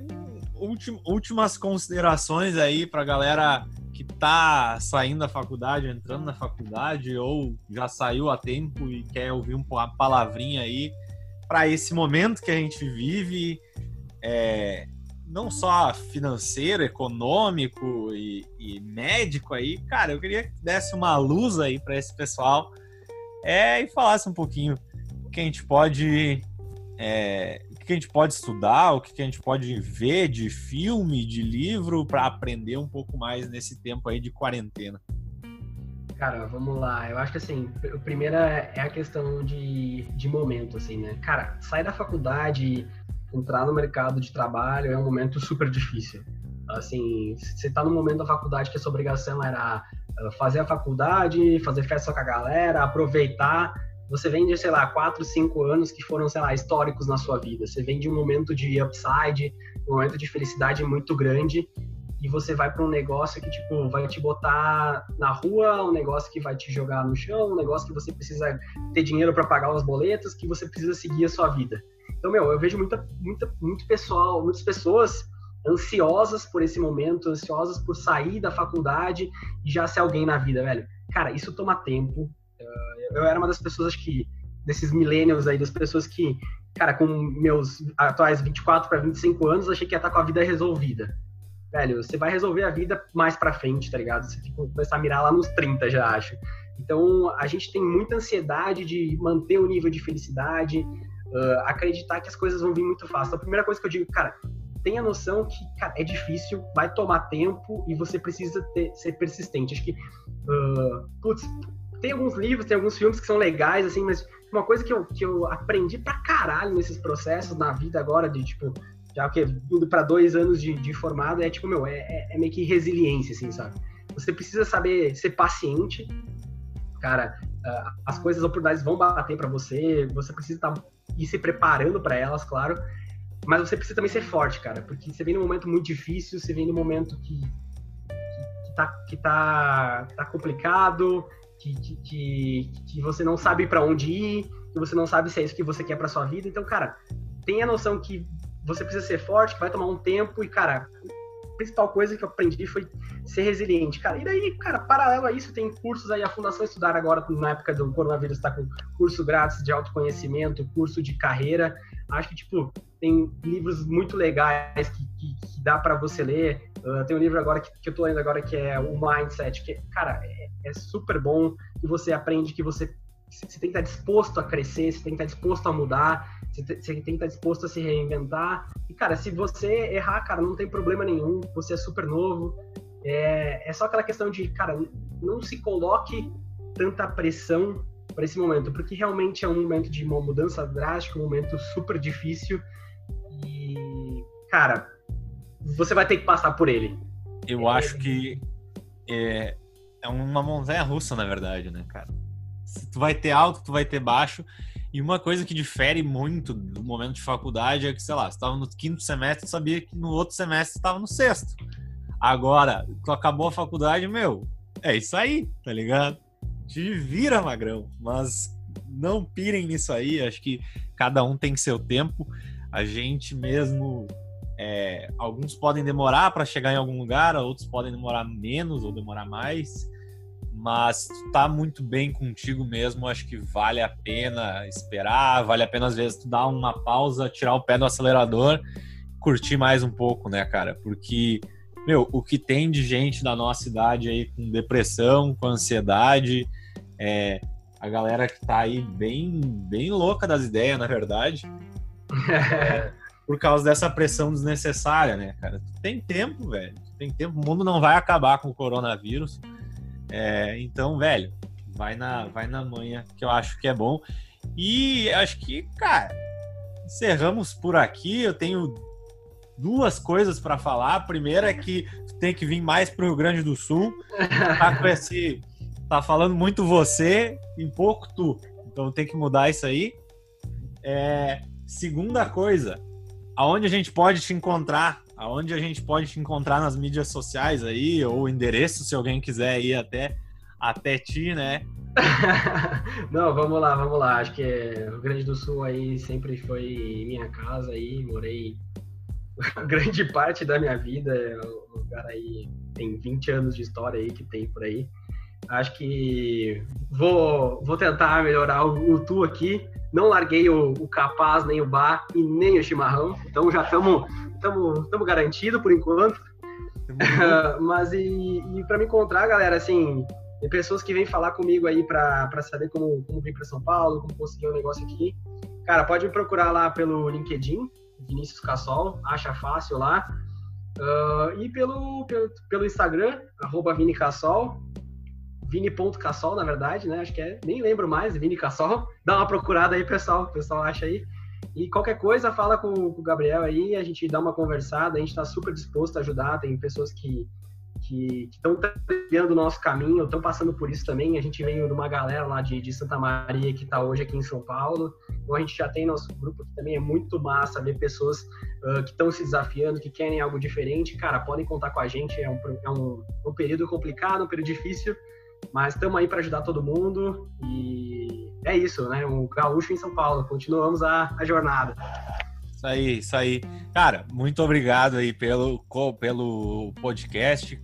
últimas 1.06 1.56
considerações 1.56 2.56
aí 2.56 2.86
pra 2.86 3.04
galera 3.04 3.66
que 3.92 4.04
tá 4.04 4.78
saindo 4.80 5.20
da 5.20 5.28
faculdade, 5.28 5.86
entrando 5.86 6.24
na 6.24 6.32
faculdade 6.32 7.16
ou 7.16 7.54
já 7.70 7.88
saiu 7.88 8.30
há 8.30 8.36
tempo 8.36 8.90
e 8.90 9.02
quer 9.02 9.32
ouvir 9.32 9.54
uma 9.54 9.88
palavrinha 9.96 10.62
aí 10.62 10.92
para 11.46 11.66
esse 11.68 11.92
momento 11.92 12.40
que 12.40 12.50
a 12.50 12.56
gente 12.56 12.88
vive, 12.88 13.60
é, 14.22 14.86
não 15.26 15.50
só 15.50 15.92
financeiro, 15.92 16.82
econômico 16.82 18.14
e, 18.14 18.46
e, 18.58 18.80
médico 18.80 19.54
aí, 19.54 19.78
cara, 19.78 20.12
eu 20.12 20.20
queria 20.20 20.44
que 20.44 20.62
desse 20.62 20.94
uma 20.94 21.16
luz 21.16 21.58
aí 21.58 21.78
para 21.78 21.96
esse 21.96 22.14
pessoal 22.16 22.72
é, 23.44 23.80
e 23.80 23.88
falasse 23.88 24.28
um 24.28 24.32
pouquinho 24.32 24.76
o 25.24 25.30
que 25.30 25.40
a 25.40 25.44
gente 25.44 25.64
pode 25.64 26.40
é, 26.98 27.62
que 27.90 27.94
a 27.94 27.96
gente 27.96 28.08
pode 28.08 28.34
estudar, 28.34 28.92
o 28.92 29.00
que 29.00 29.20
a 29.20 29.24
gente 29.24 29.42
pode 29.42 29.80
ver 29.80 30.28
de 30.28 30.48
filme, 30.48 31.26
de 31.26 31.42
livro, 31.42 32.06
para 32.06 32.24
aprender 32.24 32.76
um 32.76 32.86
pouco 32.86 33.18
mais 33.18 33.50
nesse 33.50 33.82
tempo 33.82 34.08
aí 34.08 34.20
de 34.20 34.30
quarentena? 34.30 35.00
Cara, 36.16 36.46
vamos 36.46 36.78
lá. 36.78 37.10
Eu 37.10 37.18
acho 37.18 37.32
que 37.32 37.38
assim, 37.38 37.68
o 37.92 37.98
primeiro 37.98 38.36
é 38.36 38.80
a 38.80 38.88
questão 38.88 39.42
de, 39.42 40.02
de 40.12 40.28
momento, 40.28 40.76
assim, 40.76 40.98
né? 40.98 41.18
Cara, 41.20 41.56
sair 41.60 41.82
da 41.82 41.92
faculdade, 41.92 42.86
entrar 43.34 43.66
no 43.66 43.74
mercado 43.74 44.20
de 44.20 44.32
trabalho 44.32 44.92
é 44.92 44.96
um 44.96 45.04
momento 45.04 45.40
super 45.40 45.68
difícil. 45.68 46.22
Assim, 46.68 47.34
você 47.36 47.68
tá 47.70 47.82
no 47.82 47.90
momento 47.90 48.18
da 48.18 48.26
faculdade 48.26 48.70
que 48.70 48.76
a 48.76 48.80
sua 48.80 48.90
obrigação 48.90 49.42
era 49.42 49.82
ah, 50.16 50.30
fazer 50.38 50.60
a 50.60 50.64
faculdade, 50.64 51.58
fazer 51.64 51.82
festa 51.82 52.12
com 52.12 52.20
a 52.20 52.24
galera, 52.24 52.84
aproveitar 52.84 53.74
você 54.10 54.28
vem 54.28 54.44
de, 54.44 54.56
sei 54.56 54.72
lá, 54.72 54.88
quatro, 54.88 55.24
cinco 55.24 55.62
anos 55.62 55.92
que 55.92 56.02
foram, 56.02 56.28
sei 56.28 56.40
lá, 56.40 56.52
históricos 56.52 57.06
na 57.06 57.16
sua 57.16 57.38
vida. 57.38 57.64
Você 57.64 57.80
vem 57.82 58.00
de 58.00 58.08
um 58.08 58.14
momento 58.14 58.54
de 58.54 58.82
upside, 58.82 59.54
um 59.88 59.94
momento 59.94 60.18
de 60.18 60.26
felicidade 60.26 60.82
muito 60.82 61.14
grande, 61.14 61.68
e 62.20 62.28
você 62.28 62.54
vai 62.54 62.70
para 62.72 62.84
um 62.84 62.88
negócio 62.88 63.40
que, 63.40 63.48
tipo, 63.48 63.88
vai 63.88 64.06
te 64.08 64.20
botar 64.20 65.06
na 65.16 65.32
rua, 65.32 65.84
um 65.84 65.92
negócio 65.92 66.30
que 66.32 66.40
vai 66.40 66.56
te 66.56 66.72
jogar 66.72 67.06
no 67.06 67.14
chão, 67.14 67.52
um 67.52 67.56
negócio 67.56 67.86
que 67.86 67.94
você 67.94 68.12
precisa 68.12 68.58
ter 68.92 69.04
dinheiro 69.04 69.32
para 69.32 69.46
pagar 69.46 69.72
os 69.72 69.82
boletos, 69.82 70.34
que 70.34 70.46
você 70.46 70.68
precisa 70.68 70.92
seguir 70.92 71.24
a 71.24 71.28
sua 71.28 71.48
vida. 71.48 71.80
Então, 72.18 72.32
meu, 72.32 72.50
eu 72.50 72.58
vejo 72.58 72.76
muita, 72.76 73.08
muita, 73.20 73.54
muito 73.62 73.86
pessoal, 73.86 74.42
muitas 74.42 74.62
pessoas 74.62 75.24
ansiosas 75.66 76.44
por 76.44 76.62
esse 76.62 76.80
momento, 76.80 77.30
ansiosas 77.30 77.78
por 77.78 77.94
sair 77.94 78.40
da 78.40 78.50
faculdade 78.50 79.30
e 79.64 79.70
já 79.70 79.86
ser 79.86 80.00
alguém 80.00 80.26
na 80.26 80.36
vida, 80.36 80.62
velho. 80.62 80.84
Cara, 81.12 81.30
isso 81.30 81.54
toma 81.54 81.76
tempo, 81.76 82.30
eu 83.10 83.24
era 83.24 83.38
uma 83.38 83.46
das 83.48 83.60
pessoas, 83.60 83.94
que, 83.96 84.26
desses 84.64 84.92
millennials 84.92 85.46
aí, 85.46 85.58
das 85.58 85.70
pessoas 85.70 86.06
que, 86.06 86.36
cara, 86.74 86.94
com 86.94 87.06
meus 87.06 87.82
atuais 87.96 88.40
24 88.40 88.88
para 88.88 89.00
25 89.00 89.48
anos, 89.48 89.68
achei 89.68 89.86
que 89.86 89.94
ia 89.94 89.98
estar 89.98 90.10
com 90.10 90.18
a 90.18 90.24
vida 90.24 90.42
resolvida. 90.42 91.16
Velho, 91.72 92.02
você 92.02 92.16
vai 92.16 92.30
resolver 92.30 92.64
a 92.64 92.70
vida 92.70 93.02
mais 93.14 93.36
pra 93.36 93.52
frente, 93.52 93.90
tá 93.90 93.98
ligado? 93.98 94.24
Você 94.24 94.40
tem 94.42 94.52
que 94.52 94.56
começar 94.56 94.96
a 94.96 94.98
mirar 94.98 95.22
lá 95.22 95.32
nos 95.32 95.46
30, 95.48 95.88
já 95.88 96.08
acho. 96.08 96.34
Então, 96.80 97.30
a 97.38 97.46
gente 97.46 97.70
tem 97.70 97.82
muita 97.82 98.16
ansiedade 98.16 98.84
de 98.84 99.16
manter 99.20 99.58
o 99.58 99.66
nível 99.66 99.90
de 99.90 100.00
felicidade, 100.00 100.78
uh, 100.78 101.60
acreditar 101.66 102.20
que 102.20 102.28
as 102.28 102.34
coisas 102.34 102.60
vão 102.60 102.74
vir 102.74 102.82
muito 102.82 103.06
fácil. 103.06 103.28
Então, 103.28 103.36
a 103.36 103.40
primeira 103.40 103.64
coisa 103.64 103.80
que 103.80 103.86
eu 103.86 103.90
digo, 103.90 104.10
cara, 104.10 104.34
tenha 104.82 105.02
noção 105.02 105.46
que 105.46 105.58
cara, 105.78 105.92
é 105.96 106.02
difícil, 106.02 106.64
vai 106.74 106.92
tomar 106.92 107.20
tempo 107.28 107.84
e 107.88 107.94
você 107.94 108.18
precisa 108.18 108.62
ter, 108.74 108.92
ser 108.94 109.12
persistente. 109.12 109.74
Acho 109.74 109.84
que, 109.84 109.92
uh, 109.92 111.08
putz, 111.20 111.42
tem 112.00 112.12
alguns 112.12 112.34
livros, 112.34 112.66
tem 112.66 112.76
alguns 112.76 112.96
filmes 112.96 113.20
que 113.20 113.26
são 113.26 113.36
legais, 113.36 113.86
assim, 113.86 114.02
mas 114.02 114.26
uma 114.52 114.62
coisa 114.64 114.82
que 114.82 114.92
eu, 114.92 115.04
que 115.04 115.24
eu 115.24 115.46
aprendi 115.46 115.98
pra 115.98 116.14
caralho 116.22 116.74
nesses 116.74 116.98
processos 116.98 117.56
na 117.56 117.72
vida 117.72 118.00
agora, 118.00 118.28
de 118.28 118.42
tipo, 118.44 118.72
já 119.14 119.28
que 119.28 119.46
tudo 119.68 119.86
para 119.86 120.02
dois 120.02 120.34
anos 120.34 120.60
de, 120.60 120.74
de, 120.74 120.92
formado, 120.92 121.42
é 121.42 121.50
tipo, 121.50 121.68
meu, 121.68 121.86
é, 121.86 121.98
é, 121.98 122.34
é, 122.34 122.38
meio 122.38 122.52
que 122.52 122.64
resiliência, 122.64 123.34
assim, 123.34 123.50
sabe? 123.52 123.74
Você 124.14 124.32
precisa 124.32 124.64
saber 124.64 125.14
ser 125.14 125.30
paciente, 125.30 126.06
cara, 127.00 127.38
uh, 127.44 127.90
as 128.06 128.18
coisas, 128.18 128.42
as 128.42 128.48
oportunidades 128.48 128.82
vão 128.82 128.96
bater 128.96 129.36
para 129.36 129.48
você, 129.48 130.06
você 130.12 130.32
precisa 130.32 130.58
estar 130.58 130.72
tá, 130.72 130.82
ir 131.16 131.26
se 131.26 131.38
preparando 131.38 132.00
para 132.00 132.16
elas, 132.16 132.44
claro, 132.44 132.74
mas 133.46 133.60
você 133.60 133.76
precisa 133.76 133.94
também 133.94 134.10
ser 134.10 134.22
forte, 134.22 134.60
cara, 134.60 134.82
porque 134.82 135.12
você 135.12 135.24
vem 135.24 135.34
num 135.34 135.42
momento 135.42 135.68
muito 135.68 135.84
difícil, 135.84 136.38
você 136.38 136.52
vem 136.52 136.66
num 136.66 136.74
momento 136.74 137.18
que, 137.20 137.40
que, 137.40 138.66
que, 138.66 138.74
tá, 138.76 138.86
que 139.08 139.16
tá, 139.16 140.08
tá 140.16 140.24
complicado, 140.24 141.24
que, 141.60 141.74
que, 141.96 142.72
que, 142.86 143.00
você 143.02 143.22
não 143.22 143.36
sabe 143.36 143.66
para 143.66 143.84
onde 143.84 144.10
ir, 144.10 144.50
que 144.72 144.78
você 144.78 144.94
não 144.94 145.06
sabe 145.06 145.30
se 145.30 145.40
é 145.40 145.44
isso 145.44 145.54
que 145.54 145.62
você 145.62 145.84
quer 145.84 145.96
para 145.96 146.08
sua 146.08 146.24
vida. 146.24 146.48
Então, 146.48 146.64
cara, 146.64 146.96
tenha 147.44 147.64
a 147.64 147.66
noção 147.66 148.00
que 148.00 148.26
você 148.64 148.82
precisa 148.82 149.06
ser 149.06 149.18
forte, 149.18 149.54
que 149.54 149.60
vai 149.60 149.70
tomar 149.70 149.86
um 149.86 149.96
tempo 149.96 150.42
e, 150.42 150.48
cara, 150.48 150.88
a 151.04 151.56
principal 151.56 151.88
coisa 151.90 152.16
que 152.16 152.24
eu 152.24 152.28
aprendi 152.28 152.66
foi 152.66 152.88
ser 153.26 153.42
resiliente, 153.42 154.00
cara. 154.00 154.16
E 154.16 154.24
daí, 154.24 154.56
cara, 154.58 154.78
paralelo 154.78 155.26
a 155.26 155.32
isso, 155.32 155.52
tem 155.52 155.70
cursos 155.70 156.10
aí, 156.10 156.22
a 156.22 156.28
Fundação 156.28 156.64
Estudar 156.64 156.96
agora, 156.96 157.24
na 157.28 157.50
época 157.50 157.74
do 157.74 157.92
coronavírus, 157.92 158.38
está 158.38 158.50
com 158.50 158.66
curso 158.96 159.24
grátis 159.24 159.62
de 159.62 159.70
autoconhecimento, 159.70 160.66
curso 160.74 161.02
de 161.02 161.14
carreira. 161.14 161.76
Acho 162.10 162.30
que, 162.30 162.36
tipo, 162.36 162.72
tem 163.00 163.30
livros 163.44 163.84
muito 163.84 164.16
legais 164.16 164.88
que, 164.88 165.04
que, 165.18 165.34
que 165.34 165.60
dá 165.62 165.78
para 165.78 165.96
você 165.96 166.22
ler. 166.22 166.69
Uh, 166.84 167.04
tem 167.06 167.16
um 167.16 167.20
livro 167.20 167.38
agora 167.38 167.60
que, 167.60 167.70
que 167.80 167.88
eu 167.90 167.94
tô 167.94 168.04
lendo 168.04 168.18
agora 168.18 168.40
que 168.40 168.56
é 168.56 168.78
o 168.78 168.98
Mindset, 168.98 169.62
que, 169.64 169.74
cara, 169.90 170.20
é, 170.24 170.48
é 170.64 170.72
super 170.72 171.20
bom 171.20 171.54
e 171.82 171.86
você 171.86 172.12
aprende 172.12 172.54
que 172.54 172.62
você, 172.62 172.94
você 173.30 173.60
tem 173.60 173.70
que 173.70 173.78
estar 173.78 173.82
disposto 173.82 174.40
a 174.40 174.44
crescer, 174.44 174.90
você 174.92 175.04
tem 175.04 175.16
que 175.16 175.22
estar 175.22 175.34
disposto 175.34 175.68
a 175.68 175.72
mudar, 175.72 176.40
você 176.52 176.62
tem 176.64 177.02
que 177.02 177.10
estar 177.10 177.26
disposto 177.26 177.66
a 177.66 177.68
se 177.68 177.80
reinventar. 177.80 178.66
E, 178.88 178.94
cara, 178.94 179.14
se 179.16 179.30
você 179.30 179.94
errar, 179.94 180.22
cara, 180.22 180.40
não 180.40 180.56
tem 180.56 180.68
problema 180.68 181.04
nenhum, 181.04 181.40
você 181.54 181.74
é 181.74 181.76
super 181.76 182.06
novo. 182.06 182.56
É, 183.04 183.68
é 183.68 183.72
só 183.72 183.84
aquela 183.84 184.02
questão 184.02 184.30
de, 184.30 184.48
cara, 184.48 184.78
não 185.22 185.40
se 185.40 185.60
coloque 185.60 186.32
tanta 186.74 187.06
pressão 187.06 187.84
para 188.14 188.24
esse 188.24 188.38
momento, 188.38 188.72
porque 188.72 188.94
realmente 188.94 189.44
é 189.44 189.48
um 189.48 189.62
momento 189.62 189.88
de 189.90 190.04
uma 190.04 190.20
mudança 190.20 190.66
drástica, 190.66 191.18
um 191.18 191.22
momento 191.22 191.58
super 191.74 191.98
difícil. 191.98 192.60
E, 193.44 194.24
cara, 194.50 194.88
você 195.76 195.94
vai 195.94 196.06
ter 196.06 196.18
que 196.18 196.24
passar 196.24 196.52
por 196.52 196.68
ele. 196.68 196.98
Eu 197.46 197.68
é, 197.68 197.72
acho 197.72 197.98
que 197.98 198.40
é, 199.08 199.56
é 200.02 200.08
uma 200.08 200.42
montanha 200.42 200.82
russa, 200.82 201.14
na 201.16 201.24
verdade, 201.24 201.70
né, 201.70 201.84
cara? 201.88 202.08
Tu 202.92 202.98
vai 202.98 203.14
ter 203.14 203.32
alto, 203.32 203.62
tu 203.64 203.72
vai 203.72 203.84
ter 203.84 204.00
baixo. 204.00 204.44
E 204.92 205.00
uma 205.00 205.18
coisa 205.18 205.44
que 205.44 205.54
difere 205.54 206.02
muito 206.02 206.52
do 206.52 206.82
momento 206.82 207.14
de 207.14 207.22
faculdade 207.22 207.86
é 207.86 207.92
que, 207.92 208.02
sei 208.02 208.14
lá, 208.14 208.24
você 208.24 208.36
estava 208.36 208.56
no 208.56 208.68
quinto 208.68 209.02
semestre, 209.02 209.46
tu 209.46 209.50
sabia 209.50 209.80
que 209.80 209.96
no 209.96 210.08
outro 210.08 210.34
semestre 210.34 210.78
estava 210.78 210.98
no 210.98 211.06
sexto. 211.06 211.54
Agora, 212.20 212.86
tu 213.04 213.12
acabou 213.12 213.48
a 213.48 213.52
faculdade, 213.52 214.06
meu, 214.08 214.46
é 214.82 214.96
isso 214.96 215.16
aí, 215.16 215.48
tá 215.64 215.72
ligado? 215.72 216.18
Te 216.66 216.92
vira, 216.94 217.40
magrão. 217.40 217.90
Mas 218.00 218.56
não 218.88 219.24
pirem 219.24 219.66
nisso 219.66 219.92
aí, 219.92 220.20
acho 220.20 220.40
que 220.42 220.60
cada 220.96 221.22
um 221.22 221.36
tem 221.36 221.56
seu 221.56 221.78
tempo. 221.78 222.26
A 222.70 222.84
gente 222.84 223.34
mesmo 223.34 224.06
é, 224.62 225.10
alguns 225.16 225.54
podem 225.54 225.82
demorar 225.82 226.30
para 226.32 226.44
chegar 226.44 226.70
em 226.70 226.76
algum 226.76 226.98
lugar, 226.98 227.34
outros 227.34 227.66
podem 227.66 227.90
demorar 227.90 228.24
menos 228.24 228.84
ou 228.84 228.92
demorar 228.92 229.24
mais, 229.24 229.88
mas 230.52 231.08
tu 231.08 231.32
tá 231.32 231.48
muito 231.48 231.82
bem 231.82 232.12
contigo 232.12 232.62
mesmo, 232.62 233.08
acho 233.08 233.26
que 233.26 233.38
vale 233.38 233.80
a 233.80 233.88
pena 233.88 234.68
esperar, 234.68 235.44
vale 235.44 235.62
a 235.62 235.66
pena 235.66 235.86
às 235.86 235.96
vezes 235.96 236.18
tu 236.18 236.28
dar 236.28 236.46
uma 236.46 236.74
pausa, 236.74 237.30
tirar 237.30 237.54
o 237.54 237.62
pé 237.62 237.78
do 237.78 237.86
acelerador, 237.86 238.60
curtir 239.18 239.56
mais 239.56 239.82
um 239.82 239.90
pouco, 239.90 240.28
né, 240.28 240.44
cara? 240.44 240.74
Porque, 240.84 241.40
meu, 241.86 242.06
o 242.12 242.22
que 242.22 242.38
tem 242.38 242.70
de 242.70 242.82
gente 242.82 243.24
da 243.24 243.34
nossa 243.34 243.66
idade 243.66 244.10
aí 244.10 244.26
com 244.26 244.50
depressão, 244.50 245.34
com 245.34 245.46
ansiedade, 245.46 246.46
é, 246.98 247.40
a 247.80 247.88
galera 247.88 248.28
que 248.28 248.44
tá 248.44 248.58
aí 248.58 248.82
bem, 248.82 249.40
bem 249.42 249.90
louca 249.90 250.26
das 250.26 250.44
ideias, 250.44 250.78
na 250.78 250.86
verdade. 250.86 251.50
É, 252.28 252.92
por 253.30 253.38
causa 253.38 253.62
dessa 253.62 253.88
pressão 253.88 254.32
desnecessária, 254.32 255.16
né, 255.16 255.36
cara? 255.40 255.62
Tem 255.80 256.00
tempo, 256.00 256.50
velho. 256.50 256.74
Tem 256.98 257.12
tempo. 257.12 257.40
O 257.40 257.46
mundo 257.46 257.62
não 257.62 257.80
vai 257.80 257.94
acabar 257.94 258.38
com 258.38 258.48
o 258.48 258.54
coronavírus. 258.54 259.40
É, 260.10 260.58
então, 260.58 260.98
velho, 260.98 261.32
vai 261.68 261.94
na, 261.94 262.26
vai 262.26 262.48
na 262.48 262.64
manhã, 262.64 263.04
que 263.16 263.24
eu 263.24 263.30
acho 263.30 263.56
que 263.60 263.68
é 263.68 263.72
bom. 263.72 264.00
E 264.56 265.12
acho 265.12 265.38
que, 265.38 265.62
cara, 265.78 266.12
encerramos 266.84 267.54
por 267.54 267.76
aqui. 267.76 268.20
Eu 268.20 268.34
tenho 268.34 268.74
duas 269.56 270.00
coisas 270.00 270.40
para 270.40 270.58
falar. 270.58 270.96
A 270.96 271.00
primeira 271.00 271.50
é 271.50 271.54
que 271.54 271.86
tem 272.18 272.34
que 272.34 272.44
vir 272.44 272.60
mais 272.60 272.90
pro 272.90 273.06
Rio 273.06 273.14
Grande 273.14 273.44
do 273.44 273.54
Sul. 273.54 273.94
Tá 274.58 274.76
com 274.76 274.88
esse. 274.88 275.40
Tá 275.88 276.02
falando 276.02 276.34
muito 276.34 276.66
você 276.66 277.38
e 277.56 277.64
pouco 277.64 278.12
tu. 278.12 278.40
Então 278.66 278.90
tem 278.90 279.06
que 279.06 279.14
mudar 279.14 279.48
isso 279.48 279.66
aí. 279.66 279.94
É, 280.82 281.42
segunda 281.64 282.26
coisa, 282.26 282.89
aonde 283.36 283.66
a 283.66 283.70
gente 283.70 283.90
pode 283.92 284.20
te 284.20 284.32
encontrar? 284.32 285.02
Aonde 285.16 285.52
a 285.52 285.58
gente 285.58 285.82
pode 285.82 286.06
te 286.06 286.18
encontrar 286.18 286.60
nas 286.60 286.76
mídias 286.76 287.08
sociais 287.08 287.62
aí, 287.62 288.04
ou 288.04 288.28
endereço, 288.28 288.84
se 288.84 288.94
alguém 288.94 289.20
quiser 289.20 289.60
ir 289.60 289.74
até, 289.74 290.16
até 290.58 290.98
ti, 290.98 291.34
né? 291.34 291.66
Não, 293.10 293.34
vamos 293.34 293.60
lá, 293.60 293.74
vamos 293.74 293.98
lá. 293.98 294.16
Acho 294.16 294.32
que 294.32 294.42
o 294.42 294.90
Rio 294.92 295.00
Grande 295.00 295.24
do 295.24 295.34
Sul 295.34 295.62
aí 295.62 295.98
sempre 295.98 296.36
foi 296.36 297.04
minha 297.06 297.28
casa 297.28 297.72
aí, 297.72 298.02
morei 298.04 298.56
grande 299.66 300.04
parte 300.04 300.44
da 300.44 300.58
minha 300.58 300.76
vida. 300.76 301.40
O 301.44 301.78
lugar 301.78 302.06
aí 302.06 302.48
tem 302.74 302.96
20 302.98 303.30
anos 303.30 303.56
de 303.56 303.62
história 303.62 304.00
aí 304.00 304.10
que 304.10 304.24
tem 304.24 304.46
por 304.46 304.62
aí. 304.62 304.88
Acho 305.48 305.76
que 305.76 306.62
vou, 306.90 307.62
vou 307.64 307.76
tentar 307.76 308.22
melhorar 308.22 308.64
o, 308.64 308.94
o 308.94 309.00
tu 309.00 309.24
aqui. 309.24 309.68
Não 309.92 310.08
larguei 310.08 310.48
o, 310.48 310.72
o, 310.72 310.88
capaz, 310.88 311.44
nem 311.44 311.60
o 311.60 311.66
bar 311.66 312.06
e 312.14 312.22
nem 312.22 312.58
o 312.58 312.62
chimarrão. 312.62 313.16
Então 313.26 313.50
já 313.50 313.62
estamos 313.62 314.04
estamos 314.34 315.06
garantido 315.06 315.60
por 315.60 315.72
enquanto. 315.72 316.20
Mas 317.60 317.92
e, 317.92 318.42
e 318.54 318.64
para 318.66 318.78
me 318.78 318.84
encontrar, 318.84 319.26
galera, 319.26 319.56
assim, 319.56 320.04
tem 320.40 320.48
pessoas 320.48 320.82
que 320.82 320.94
vêm 320.94 321.06
falar 321.06 321.32
comigo 321.32 321.66
aí 321.66 321.86
para 321.86 322.42
saber 322.42 322.68
como, 322.70 323.04
como 323.04 323.20
vir 323.20 323.34
para 323.34 323.44
São 323.44 323.60
Paulo, 323.60 324.00
como 324.00 324.14
conseguir 324.16 324.48
um 324.48 324.52
negócio 324.52 324.84
aqui. 324.84 325.14
Cara, 325.66 325.84
pode 325.84 326.06
me 326.06 326.12
procurar 326.12 326.50
lá 326.50 326.70
pelo 326.70 327.08
LinkedIn, 327.10 327.70
Vinícius 328.08 328.40
Cassol, 328.40 328.98
acha 329.04 329.34
fácil 329.34 329.78
lá. 329.78 330.08
Uh, 330.78 331.40
e 331.40 331.48
pelo, 331.50 332.06
pelo, 332.06 332.30
pelo 332.48 332.64
Instagram, 332.64 333.20
arroba 333.42 333.74
Vini 333.74 333.92
Cassol, 333.92 334.62
Vini.cassol, 335.50 336.36
na 336.36 336.44
verdade, 336.44 336.88
né? 336.88 337.00
Acho 337.00 337.12
que 337.12 337.20
é, 337.20 337.40
nem 337.44 337.60
lembro 337.60 337.88
mais, 337.88 338.16
Vini 338.16 338.36
Cassol. 338.36 338.86
Dá 339.04 339.16
uma 339.16 339.26
procurada 339.26 339.74
aí, 339.74 339.84
pessoal, 339.84 340.24
o 340.24 340.28
pessoal 340.28 340.62
acha 340.62 340.86
aí. 340.86 341.04
E 341.56 341.68
qualquer 341.68 341.98
coisa, 341.98 342.32
fala 342.32 342.56
com, 342.56 342.72
com 342.72 343.00
o 343.00 343.02
Gabriel 343.02 343.42
aí, 343.42 343.74
a 343.74 343.82
gente 343.82 344.06
dá 344.06 344.20
uma 344.20 344.32
conversada, 344.32 344.96
a 344.96 345.00
gente 345.00 345.08
está 345.08 345.24
super 345.24 345.52
disposto 345.52 345.96
a 345.96 346.00
ajudar. 346.00 346.38
Tem 346.38 346.56
pessoas 346.56 346.92
que 346.92 347.28
que 347.80 348.28
estão 348.30 348.58
trilhando 348.86 349.32
o 349.32 349.36
nosso 349.36 349.60
caminho, 349.60 350.04
estão 350.04 350.20
passando 350.20 350.52
por 350.52 350.70
isso 350.70 350.84
também. 350.84 351.18
A 351.18 351.22
gente 351.22 351.42
veio 351.42 351.66
de 351.66 351.72
uma 351.72 351.88
galera 351.88 352.26
lá 352.26 352.42
de, 352.42 352.60
de 352.60 352.72
Santa 352.72 352.98
Maria 352.98 353.52
que 353.52 353.64
está 353.64 353.82
hoje 353.82 354.02
aqui 354.02 354.16
em 354.16 354.22
São 354.22 354.40
Paulo. 354.40 354.94
Então 355.22 355.34
a 355.34 355.40
gente 355.40 355.56
já 355.56 355.68
tem 355.68 355.86
nosso 355.86 356.12
grupo 356.16 356.44
que 356.44 356.54
também 356.54 356.76
é 356.76 356.80
muito 356.80 357.18
massa 357.18 357.62
ver 357.62 357.78
pessoas 357.78 358.22
uh, 358.64 358.82
que 358.84 358.90
estão 358.90 359.10
se 359.10 359.22
desafiando, 359.24 359.80
que 359.80 359.90
querem 359.90 360.20
algo 360.20 360.38
diferente. 360.38 360.96
Cara, 360.96 361.20
podem 361.20 361.44
contar 361.44 361.70
com 361.70 361.80
a 361.80 361.88
gente. 361.88 362.20
É 362.20 362.28
um, 362.28 362.38
é 362.62 362.70
um, 362.70 363.02
um 363.26 363.34
período 363.34 363.66
complicado, 363.66 364.24
um 364.24 364.28
período 364.28 364.46
difícil, 364.46 364.94
mas 365.52 365.74
estamos 365.74 365.96
aí 365.96 366.06
para 366.06 366.18
ajudar 366.18 366.42
todo 366.42 366.62
mundo. 366.62 367.30
E 367.42 368.30
é 368.44 368.56
isso, 368.56 368.88
né? 368.88 369.04
Um 369.04 369.26
gaúcho 369.28 369.72
em 369.72 369.76
São 369.76 369.94
Paulo. 369.94 370.24
Continuamos 370.24 370.82
a, 370.82 371.14
a 371.18 371.24
jornada. 371.24 371.74
Isso 372.54 372.66
aí, 372.66 372.98
isso 372.98 373.16
aí. 373.16 373.40
Cara, 373.72 374.04
muito 374.12 374.42
obrigado 374.42 374.96
aí 374.96 375.12
pelo, 375.12 375.64
pelo 375.98 376.72
podcast. 376.80 377.60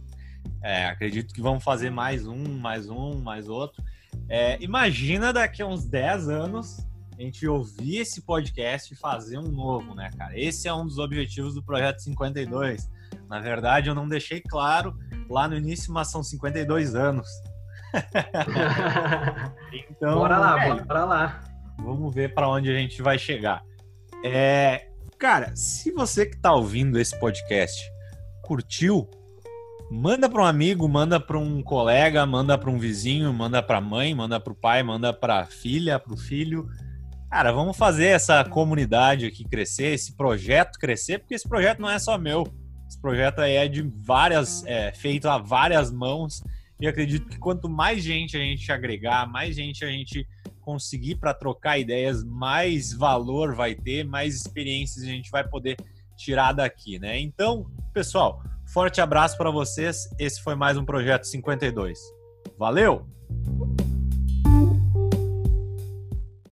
É, 0.62 0.86
acredito 0.86 1.34
que 1.34 1.40
vamos 1.40 1.62
fazer 1.62 1.90
mais 1.90 2.26
um, 2.26 2.58
mais 2.58 2.88
um, 2.88 3.20
mais 3.20 3.48
outro. 3.48 3.82
É, 4.28 4.56
imagina 4.62 5.32
daqui 5.32 5.62
a 5.62 5.66
uns 5.66 5.84
10 5.84 6.28
anos 6.28 6.78
a 7.18 7.22
gente 7.22 7.46
ouvir 7.46 7.98
esse 7.98 8.22
podcast 8.22 8.92
e 8.92 8.96
fazer 8.96 9.38
um 9.38 9.50
novo, 9.50 9.94
né, 9.94 10.10
cara? 10.18 10.38
Esse 10.38 10.68
é 10.68 10.74
um 10.74 10.84
dos 10.84 10.98
objetivos 10.98 11.54
do 11.54 11.62
Projeto 11.62 12.00
52. 12.00 12.90
Na 13.28 13.40
verdade, 13.40 13.88
eu 13.88 13.94
não 13.94 14.08
deixei 14.08 14.40
claro 14.40 14.94
lá 15.28 15.48
no 15.48 15.56
início, 15.56 15.92
mas 15.92 16.10
são 16.10 16.22
52 16.22 16.94
anos. 16.94 17.26
Então, 19.90 20.18
bora 20.18 20.38
lá, 20.38 20.64
é, 20.64 20.80
bora 20.82 21.04
lá. 21.04 21.40
Vamos 21.78 22.14
ver 22.14 22.34
para 22.34 22.48
onde 22.48 22.70
a 22.70 22.74
gente 22.74 23.02
vai 23.02 23.18
chegar. 23.18 23.62
É, 24.24 24.88
cara, 25.18 25.54
se 25.54 25.92
você 25.92 26.26
que 26.26 26.36
está 26.36 26.52
ouvindo 26.52 26.98
esse 26.98 27.18
podcast 27.18 27.82
curtiu, 28.42 29.08
manda 29.90 30.28
para 30.28 30.42
um 30.42 30.46
amigo, 30.46 30.88
manda 30.88 31.20
para 31.20 31.38
um 31.38 31.62
colega, 31.62 32.24
manda 32.26 32.56
para 32.56 32.70
um 32.70 32.78
vizinho, 32.78 33.32
manda 33.32 33.62
para 33.62 33.78
a 33.78 33.80
mãe, 33.80 34.14
manda 34.14 34.40
para 34.40 34.52
o 34.52 34.56
pai, 34.56 34.82
manda 34.82 35.12
para 35.12 35.40
a 35.40 35.46
filha, 35.46 35.98
para 35.98 36.14
o 36.14 36.16
filho. 36.16 36.66
Cara, 37.30 37.52
vamos 37.52 37.76
fazer 37.76 38.06
essa 38.06 38.44
comunidade 38.44 39.26
aqui 39.26 39.44
crescer, 39.44 39.94
esse 39.94 40.16
projeto 40.16 40.78
crescer, 40.78 41.18
porque 41.18 41.34
esse 41.34 41.48
projeto 41.48 41.80
não 41.80 41.90
é 41.90 41.98
só 41.98 42.16
meu. 42.16 42.46
Esse 42.88 43.00
projeto 43.00 43.40
aí 43.40 43.56
é 43.56 43.68
de 43.68 43.82
várias, 43.82 44.64
é, 44.64 44.92
feito 44.92 45.28
a 45.28 45.38
várias 45.38 45.90
mãos. 45.90 46.42
E 46.80 46.86
acredito 46.86 47.28
que 47.28 47.38
quanto 47.38 47.68
mais 47.68 48.02
gente 48.02 48.36
a 48.36 48.40
gente 48.40 48.70
agregar, 48.70 49.26
mais 49.26 49.56
gente 49.56 49.84
a 49.84 49.88
gente 49.88 50.26
conseguir 50.60 51.14
para 51.14 51.32
trocar 51.32 51.78
ideias, 51.78 52.24
mais 52.24 52.92
valor 52.92 53.54
vai 53.54 53.74
ter, 53.74 54.04
mais 54.04 54.34
experiências 54.34 55.04
a 55.04 55.08
gente 55.08 55.30
vai 55.30 55.46
poder 55.46 55.76
tirar 56.16 56.52
daqui, 56.52 56.98
né? 56.98 57.18
Então, 57.20 57.70
pessoal, 57.92 58.42
forte 58.66 59.00
abraço 59.00 59.38
para 59.38 59.50
vocês. 59.50 60.08
Esse 60.18 60.42
foi 60.42 60.54
mais 60.54 60.76
um 60.76 60.84
projeto 60.84 61.24
52. 61.24 61.98
Valeu! 62.58 63.06